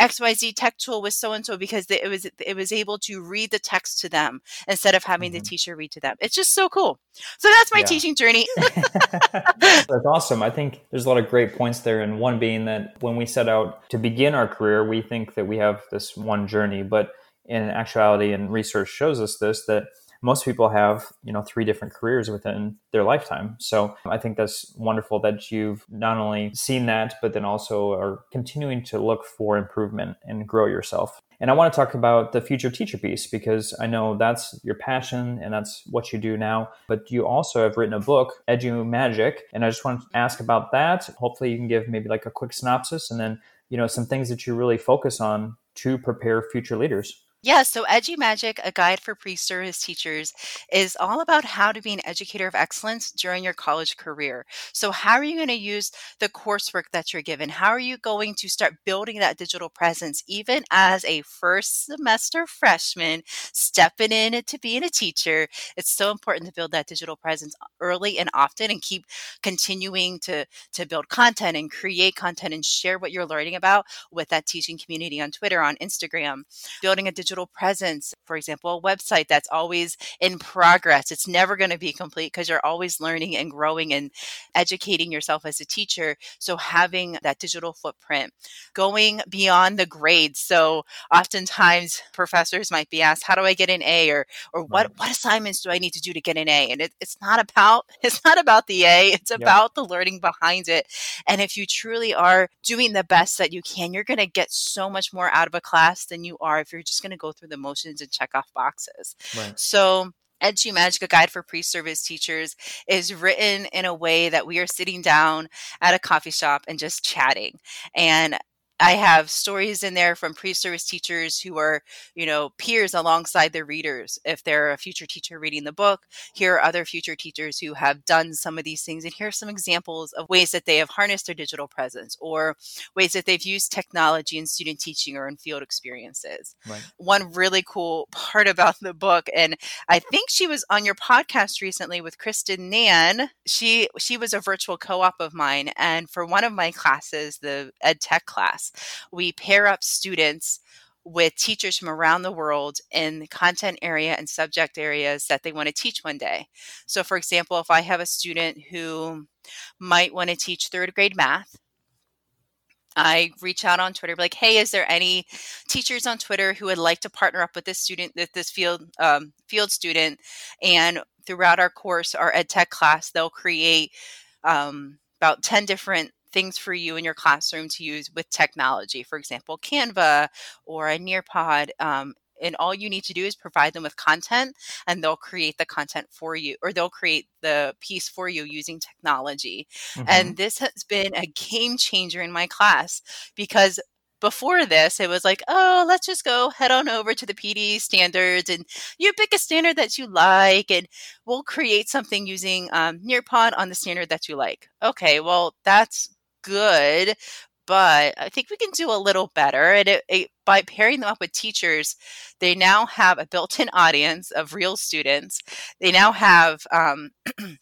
XYZ 0.00 0.54
tech 0.54 0.76
tool 0.78 1.02
with 1.02 1.14
so 1.14 1.32
and 1.32 1.44
so 1.44 1.56
because 1.56 1.86
it 1.90 2.08
was 2.08 2.26
it 2.44 2.56
was 2.56 2.72
able 2.72 2.98
to 2.98 3.20
read 3.20 3.50
the 3.50 3.58
text 3.58 4.00
to 4.00 4.08
them 4.08 4.40
instead 4.66 4.94
of 4.94 5.04
having 5.04 5.30
mm-hmm. 5.30 5.38
the 5.38 5.44
teacher 5.44 5.76
read 5.76 5.90
to 5.92 6.00
them. 6.00 6.16
It's 6.20 6.34
just 6.34 6.54
so 6.54 6.68
cool. 6.68 6.98
So 7.38 7.48
that's 7.48 7.72
my 7.72 7.80
yeah. 7.80 7.86
teaching 7.86 8.14
journey. 8.16 8.46
that's 8.56 10.06
awesome. 10.06 10.42
I 10.42 10.50
think 10.50 10.80
there's 10.90 11.04
a 11.04 11.08
lot 11.08 11.18
of 11.18 11.28
great 11.28 11.54
points 11.54 11.80
there 11.80 12.00
and 12.00 12.18
one 12.18 12.38
being 12.38 12.64
that 12.64 12.96
when 13.00 13.16
we 13.16 13.26
set 13.26 13.48
out 13.48 13.88
to 13.90 13.98
begin 13.98 14.34
our 14.34 14.48
career, 14.48 14.86
we 14.88 15.02
think 15.02 15.34
that 15.34 15.46
we 15.46 15.58
have 15.58 15.82
this 15.90 16.16
one 16.16 16.48
journey, 16.48 16.82
but 16.82 17.12
in 17.46 17.64
actuality 17.64 18.32
and 18.32 18.52
research 18.52 18.88
shows 18.88 19.20
us 19.20 19.36
this 19.38 19.66
that 19.66 19.84
most 20.22 20.44
people 20.44 20.68
have 20.68 21.06
you 21.22 21.32
know 21.32 21.42
three 21.42 21.64
different 21.64 21.94
careers 21.94 22.28
within 22.30 22.76
their 22.92 23.04
lifetime. 23.04 23.56
So 23.58 23.96
i 24.06 24.18
think 24.18 24.36
that's 24.36 24.74
wonderful 24.76 25.20
that 25.20 25.50
you've 25.50 25.84
not 25.90 26.16
only 26.18 26.54
seen 26.54 26.86
that 26.86 27.14
but 27.22 27.32
then 27.32 27.44
also 27.44 27.92
are 27.92 28.24
continuing 28.32 28.82
to 28.84 28.98
look 28.98 29.24
for 29.24 29.56
improvement 29.56 30.16
and 30.24 30.46
grow 30.46 30.66
yourself. 30.66 31.20
And 31.40 31.50
i 31.50 31.54
want 31.54 31.72
to 31.72 31.76
talk 31.76 31.94
about 31.94 32.32
the 32.32 32.40
future 32.40 32.70
teacher 32.70 32.98
piece 32.98 33.26
because 33.26 33.74
i 33.80 33.86
know 33.86 34.16
that's 34.16 34.58
your 34.62 34.74
passion 34.74 35.38
and 35.42 35.52
that's 35.54 35.82
what 35.86 36.12
you 36.12 36.18
do 36.18 36.36
now 36.36 36.68
but 36.86 37.10
you 37.10 37.26
also 37.26 37.62
have 37.62 37.76
written 37.76 37.94
a 37.94 38.00
book 38.00 38.42
edu 38.48 38.86
magic 38.86 39.44
and 39.52 39.64
i 39.64 39.70
just 39.70 39.84
want 39.84 40.02
to 40.02 40.06
ask 40.14 40.40
about 40.40 40.72
that. 40.72 41.08
Hopefully 41.18 41.50
you 41.50 41.56
can 41.56 41.68
give 41.68 41.88
maybe 41.88 42.08
like 42.08 42.26
a 42.26 42.30
quick 42.30 42.52
synopsis 42.52 43.10
and 43.10 43.18
then 43.18 43.40
you 43.70 43.76
know 43.76 43.86
some 43.86 44.06
things 44.06 44.28
that 44.28 44.46
you 44.46 44.54
really 44.54 44.78
focus 44.78 45.20
on 45.20 45.56
to 45.76 45.96
prepare 45.96 46.42
future 46.42 46.76
leaders 46.76 47.22
yeah, 47.42 47.62
so 47.62 47.84
EduMagic, 47.84 48.58
a 48.62 48.70
guide 48.70 49.00
for 49.00 49.14
pre 49.14 49.34
service 49.34 49.80
teachers, 49.80 50.34
is 50.70 50.94
all 51.00 51.22
about 51.22 51.46
how 51.46 51.72
to 51.72 51.80
be 51.80 51.94
an 51.94 52.04
educator 52.04 52.46
of 52.46 52.54
excellence 52.54 53.10
during 53.10 53.42
your 53.44 53.54
college 53.54 53.96
career. 53.96 54.44
So, 54.74 54.90
how 54.90 55.14
are 55.14 55.24
you 55.24 55.36
going 55.36 55.48
to 55.48 55.54
use 55.54 55.90
the 56.18 56.28
coursework 56.28 56.90
that 56.92 57.14
you're 57.14 57.22
given? 57.22 57.48
How 57.48 57.70
are 57.70 57.78
you 57.78 57.96
going 57.96 58.34
to 58.34 58.48
start 58.50 58.74
building 58.84 59.20
that 59.20 59.38
digital 59.38 59.70
presence, 59.70 60.22
even 60.28 60.64
as 60.70 61.02
a 61.06 61.22
first 61.22 61.86
semester 61.86 62.46
freshman 62.46 63.22
stepping 63.26 64.12
in 64.12 64.42
to 64.42 64.58
being 64.58 64.84
a 64.84 64.90
teacher? 64.90 65.48
It's 65.78 65.90
so 65.90 66.10
important 66.10 66.46
to 66.46 66.52
build 66.52 66.72
that 66.72 66.88
digital 66.88 67.16
presence 67.16 67.54
early 67.80 68.18
and 68.18 68.28
often 68.34 68.70
and 68.70 68.82
keep 68.82 69.06
continuing 69.42 70.18
to, 70.20 70.44
to 70.74 70.86
build 70.86 71.08
content 71.08 71.56
and 71.56 71.70
create 71.70 72.16
content 72.16 72.52
and 72.52 72.66
share 72.66 72.98
what 72.98 73.12
you're 73.12 73.24
learning 73.24 73.54
about 73.54 73.86
with 74.12 74.28
that 74.28 74.44
teaching 74.44 74.76
community 74.76 75.22
on 75.22 75.30
Twitter, 75.30 75.62
on 75.62 75.76
Instagram, 75.76 76.42
building 76.82 77.08
a 77.08 77.12
digital 77.12 77.29
digital 77.30 77.46
presence, 77.46 78.12
for 78.26 78.34
example, 78.34 78.76
a 78.76 78.82
website 78.82 79.28
that's 79.28 79.48
always 79.52 79.96
in 80.20 80.36
progress. 80.36 81.12
It's 81.12 81.28
never 81.28 81.56
going 81.56 81.70
to 81.70 81.78
be 81.78 81.92
complete 81.92 82.32
because 82.32 82.48
you're 82.48 82.64
always 82.64 83.00
learning 83.00 83.36
and 83.36 83.52
growing 83.52 83.94
and 83.94 84.10
educating 84.52 85.12
yourself 85.12 85.46
as 85.46 85.60
a 85.60 85.64
teacher. 85.64 86.16
So 86.40 86.56
having 86.56 87.18
that 87.22 87.38
digital 87.38 87.72
footprint, 87.72 88.32
going 88.74 89.20
beyond 89.28 89.78
the 89.78 89.86
grades. 89.86 90.40
So 90.40 90.82
oftentimes 91.14 92.02
professors 92.12 92.72
might 92.72 92.90
be 92.90 93.00
asked, 93.00 93.22
how 93.24 93.36
do 93.36 93.42
I 93.42 93.54
get 93.54 93.70
an 93.70 93.84
A 93.84 94.10
or 94.10 94.26
or 94.52 94.64
what, 94.64 94.86
right. 94.86 94.98
what 94.98 95.10
assignments 95.12 95.60
do 95.60 95.70
I 95.70 95.78
need 95.78 95.92
to 95.92 96.00
do 96.00 96.12
to 96.12 96.20
get 96.20 96.36
an 96.36 96.48
A? 96.48 96.72
And 96.72 96.80
it, 96.80 96.92
it's 97.00 97.16
not 97.22 97.38
about 97.40 97.86
it's 98.02 98.24
not 98.24 98.40
about 98.40 98.66
the 98.66 98.86
A, 98.86 99.12
it's 99.12 99.30
about 99.30 99.76
the 99.76 99.84
learning 99.84 100.18
behind 100.18 100.68
it. 100.68 100.88
And 101.28 101.40
if 101.40 101.56
you 101.56 101.64
truly 101.64 102.12
are 102.12 102.48
doing 102.64 102.92
the 102.92 103.04
best 103.04 103.38
that 103.38 103.52
you 103.52 103.62
can, 103.62 103.92
you're 103.92 104.02
going 104.02 104.18
to 104.18 104.26
get 104.26 104.50
so 104.50 104.90
much 104.90 105.12
more 105.12 105.30
out 105.30 105.46
of 105.46 105.54
a 105.54 105.60
class 105.60 106.06
than 106.06 106.24
you 106.24 106.36
are 106.40 106.58
if 106.58 106.72
you're 106.72 106.82
just 106.82 107.02
going 107.02 107.12
to 107.12 107.19
go 107.20 107.32
through 107.32 107.48
the 107.48 107.56
motions 107.56 108.00
and 108.00 108.10
check 108.10 108.30
off 108.34 108.50
boxes. 108.54 109.14
Right. 109.36 109.58
So 109.58 110.12
Edu 110.42 110.72
Magic, 110.72 111.02
a 111.02 111.06
guide 111.06 111.30
for 111.30 111.42
pre-service 111.42 112.02
teachers, 112.02 112.56
is 112.88 113.14
written 113.14 113.66
in 113.66 113.84
a 113.84 113.94
way 113.94 114.28
that 114.28 114.46
we 114.46 114.58
are 114.58 114.66
sitting 114.66 115.02
down 115.02 115.48
at 115.80 115.94
a 115.94 115.98
coffee 115.98 116.30
shop 116.30 116.62
and 116.66 116.78
just 116.78 117.04
chatting. 117.04 117.58
And 117.94 118.38
I 118.80 118.92
have 118.92 119.30
stories 119.30 119.82
in 119.82 119.94
there 119.94 120.16
from 120.16 120.34
pre-service 120.34 120.84
teachers 120.84 121.40
who 121.40 121.58
are, 121.58 121.82
you 122.14 122.26
know, 122.26 122.50
peers 122.58 122.94
alongside 122.94 123.52
their 123.52 123.64
readers. 123.64 124.18
If 124.24 124.42
they're 124.42 124.70
a 124.70 124.78
future 124.78 125.06
teacher 125.06 125.38
reading 125.38 125.64
the 125.64 125.72
book, 125.72 126.06
here 126.34 126.54
are 126.54 126.62
other 126.62 126.84
future 126.84 127.14
teachers 127.14 127.58
who 127.58 127.74
have 127.74 128.04
done 128.04 128.34
some 128.34 128.58
of 128.58 128.64
these 128.64 128.82
things. 128.82 129.04
And 129.04 129.12
here 129.12 129.28
are 129.28 129.32
some 129.32 129.48
examples 129.48 130.12
of 130.12 130.28
ways 130.28 130.50
that 130.52 130.64
they 130.64 130.78
have 130.78 130.90
harnessed 130.90 131.26
their 131.26 131.34
digital 131.34 131.68
presence 131.68 132.16
or 132.20 132.56
ways 132.96 133.12
that 133.12 133.26
they've 133.26 133.42
used 133.42 133.70
technology 133.70 134.38
in 134.38 134.46
student 134.46 134.80
teaching 134.80 135.16
or 135.16 135.28
in 135.28 135.36
field 135.36 135.62
experiences. 135.62 136.56
Right. 136.66 136.82
One 136.96 137.32
really 137.32 137.62
cool 137.66 138.08
part 138.12 138.48
about 138.48 138.80
the 138.80 138.94
book, 138.94 139.28
and 139.34 139.56
I 139.88 139.98
think 139.98 140.30
she 140.30 140.46
was 140.46 140.64
on 140.70 140.84
your 140.84 140.94
podcast 140.94 141.60
recently 141.60 142.00
with 142.00 142.18
Kristen 142.18 142.70
Nan. 142.70 143.30
She 143.46 143.88
she 143.98 144.16
was 144.16 144.32
a 144.32 144.40
virtual 144.40 144.78
co-op 144.78 145.14
of 145.20 145.34
mine, 145.34 145.70
and 145.76 146.08
for 146.08 146.24
one 146.24 146.44
of 146.44 146.52
my 146.52 146.70
classes, 146.70 147.38
the 147.38 147.72
ed 147.82 148.00
tech 148.00 148.26
class, 148.26 148.69
we 149.12 149.32
pair 149.32 149.66
up 149.66 149.82
students 149.84 150.60
with 151.04 151.34
teachers 151.36 151.78
from 151.78 151.88
around 151.88 152.22
the 152.22 152.32
world 152.32 152.78
in 152.90 153.20
the 153.20 153.26
content 153.26 153.78
area 153.82 154.14
and 154.14 154.28
subject 154.28 154.76
areas 154.78 155.26
that 155.26 155.42
they 155.42 155.52
want 155.52 155.66
to 155.66 155.74
teach 155.74 156.00
one 156.02 156.18
day. 156.18 156.46
So, 156.86 157.02
for 157.02 157.16
example, 157.16 157.58
if 157.58 157.70
I 157.70 157.80
have 157.80 158.00
a 158.00 158.06
student 158.06 158.58
who 158.70 159.26
might 159.78 160.14
want 160.14 160.30
to 160.30 160.36
teach 160.36 160.68
third 160.68 160.94
grade 160.94 161.16
math, 161.16 161.56
I 162.96 163.30
reach 163.40 163.64
out 163.64 163.80
on 163.80 163.94
Twitter, 163.94 164.16
like, 164.18 164.34
"Hey, 164.34 164.58
is 164.58 164.72
there 164.72 164.90
any 164.90 165.24
teachers 165.68 166.06
on 166.06 166.18
Twitter 166.18 166.54
who 166.54 166.66
would 166.66 166.78
like 166.78 167.00
to 167.00 167.10
partner 167.10 167.40
up 167.40 167.54
with 167.54 167.64
this 167.64 167.78
student, 167.78 168.12
this 168.34 168.50
field 168.50 168.82
um, 168.98 169.32
field 169.48 169.70
student?" 169.70 170.20
And 170.62 171.00
throughout 171.26 171.60
our 171.60 171.70
course, 171.70 172.14
our 172.14 172.34
ed 172.34 172.48
tech 172.48 172.70
class, 172.70 173.10
they'll 173.10 173.30
create 173.30 173.92
um, 174.44 174.98
about 175.20 175.42
ten 175.42 175.66
different 175.66 176.12
things 176.32 176.58
for 176.58 176.72
you 176.72 176.96
in 176.96 177.04
your 177.04 177.14
classroom 177.14 177.68
to 177.70 177.84
use 177.84 178.10
with 178.14 178.28
technology, 178.30 179.02
for 179.02 179.18
example, 179.18 179.58
Canva 179.58 180.28
or 180.64 180.88
a 180.88 180.98
Nearpod. 180.98 181.70
Um, 181.78 182.14
and 182.42 182.56
all 182.56 182.74
you 182.74 182.88
need 182.88 183.04
to 183.04 183.12
do 183.12 183.26
is 183.26 183.36
provide 183.36 183.74
them 183.74 183.82
with 183.82 183.96
content 183.96 184.56
and 184.86 185.04
they'll 185.04 185.16
create 185.16 185.58
the 185.58 185.66
content 185.66 186.06
for 186.10 186.34
you 186.34 186.56
or 186.62 186.72
they'll 186.72 186.88
create 186.88 187.26
the 187.42 187.74
piece 187.80 188.08
for 188.08 188.30
you 188.30 188.44
using 188.44 188.80
technology 188.80 189.66
mm-hmm. 189.94 190.08
and 190.08 190.38
this 190.38 190.58
has 190.58 190.82
been 190.88 191.14
a 191.16 191.26
game 191.26 191.76
changer 191.76 192.22
in 192.22 192.32
my 192.32 192.46
class 192.46 193.02
because 193.36 193.78
before 194.20 194.66
this, 194.66 195.00
it 195.00 195.08
was 195.08 195.24
like, 195.24 195.42
oh, 195.48 195.84
let's 195.88 196.06
just 196.06 196.24
go 196.24 196.50
head 196.50 196.70
on 196.70 196.88
over 196.88 197.14
to 197.14 197.26
the 197.26 197.34
PD 197.34 197.80
standards 197.80 198.50
and 198.50 198.64
you 198.98 199.12
pick 199.14 199.34
a 199.34 199.38
standard 199.38 199.76
that 199.76 199.98
you 199.98 200.06
like, 200.06 200.70
and 200.70 200.86
we'll 201.24 201.42
create 201.42 201.88
something 201.88 202.26
using 202.26 202.68
um, 202.72 202.98
Nearpod 202.98 203.52
on 203.56 203.68
the 203.68 203.74
standard 203.74 204.10
that 204.10 204.28
you 204.28 204.36
like. 204.36 204.68
Okay, 204.82 205.20
well, 205.20 205.54
that's 205.64 206.14
good, 206.42 207.14
but 207.66 208.14
I 208.18 208.28
think 208.30 208.50
we 208.50 208.56
can 208.56 208.70
do 208.74 208.90
a 208.90 208.98
little 208.98 209.30
better. 209.34 209.72
And 209.74 209.88
it, 209.88 210.04
it, 210.08 210.28
by 210.44 210.62
pairing 210.62 211.00
them 211.00 211.10
up 211.10 211.20
with 211.20 211.32
teachers, 211.32 211.96
they 212.40 212.54
now 212.54 212.86
have 212.86 213.18
a 213.18 213.26
built 213.26 213.60
in 213.60 213.68
audience 213.72 214.30
of 214.32 214.54
real 214.54 214.76
students. 214.76 215.40
They 215.80 215.92
now 215.92 216.12
have 216.12 216.62
um, 216.72 217.10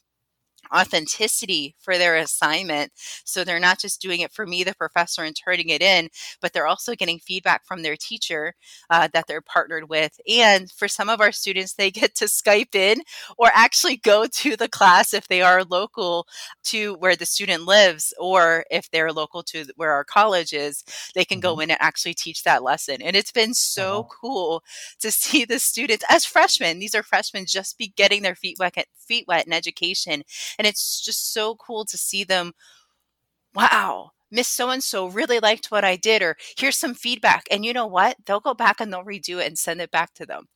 authenticity 0.74 1.74
for 1.78 1.98
their 1.98 2.16
assignment. 2.16 2.92
So 3.24 3.44
they're 3.44 3.60
not 3.60 3.78
just 3.78 4.00
doing 4.00 4.20
it 4.20 4.32
for 4.32 4.46
me, 4.46 4.64
the 4.64 4.74
professor, 4.74 5.22
and 5.22 5.36
turning 5.36 5.68
it 5.68 5.82
in, 5.82 6.08
but 6.40 6.52
they're 6.52 6.66
also 6.66 6.94
getting 6.94 7.18
feedback 7.18 7.66
from 7.66 7.82
their 7.82 7.96
teacher 7.96 8.54
uh, 8.90 9.08
that 9.12 9.26
they're 9.26 9.40
partnered 9.40 9.88
with. 9.88 10.20
And 10.28 10.70
for 10.70 10.88
some 10.88 11.08
of 11.08 11.20
our 11.20 11.32
students, 11.32 11.74
they 11.74 11.90
get 11.90 12.14
to 12.16 12.26
Skype 12.26 12.74
in 12.74 13.02
or 13.36 13.50
actually 13.54 13.96
go 13.96 14.26
to 14.26 14.56
the 14.56 14.68
class 14.68 15.14
if 15.14 15.28
they 15.28 15.42
are 15.42 15.64
local 15.64 16.26
to 16.64 16.94
where 16.94 17.16
the 17.16 17.26
student 17.26 17.64
lives, 17.64 18.12
or 18.18 18.64
if 18.70 18.90
they're 18.90 19.12
local 19.12 19.42
to 19.42 19.66
where 19.76 19.92
our 19.92 20.04
college 20.04 20.52
is, 20.52 20.84
they 21.14 21.24
can 21.24 21.40
go 21.40 21.52
mm-hmm. 21.52 21.62
in 21.62 21.70
and 21.72 21.78
actually 21.80 22.14
teach 22.14 22.42
that 22.42 22.62
lesson. 22.62 23.02
And 23.02 23.16
it's 23.16 23.32
been 23.32 23.54
so 23.54 24.00
uh-huh. 24.00 24.08
cool 24.20 24.62
to 25.00 25.10
see 25.18 25.44
the 25.44 25.58
students 25.58 26.04
as 26.08 26.24
freshmen. 26.24 26.78
These 26.78 26.94
are 26.94 27.02
freshmen 27.02 27.46
just 27.46 27.78
be 27.78 27.88
getting 27.96 28.22
their 28.22 28.34
feet 28.34 28.58
wet, 28.58 28.86
feet 28.96 29.26
wet 29.26 29.46
in 29.46 29.52
education 29.52 30.22
and 30.58 30.66
it's 30.66 31.00
just 31.00 31.32
so 31.32 31.54
cool 31.56 31.84
to 31.86 31.96
see 31.96 32.24
them. 32.24 32.52
Wow, 33.54 34.10
Miss 34.30 34.48
So 34.48 34.70
and 34.70 34.82
so 34.82 35.06
really 35.06 35.40
liked 35.40 35.70
what 35.70 35.84
I 35.84 35.96
did, 35.96 36.22
or 36.22 36.36
here's 36.56 36.76
some 36.76 36.94
feedback. 36.94 37.44
And 37.50 37.64
you 37.64 37.72
know 37.72 37.86
what? 37.86 38.16
They'll 38.26 38.40
go 38.40 38.54
back 38.54 38.80
and 38.80 38.92
they'll 38.92 39.04
redo 39.04 39.40
it 39.40 39.46
and 39.46 39.58
send 39.58 39.80
it 39.80 39.90
back 39.90 40.14
to 40.14 40.26
them. 40.26 40.48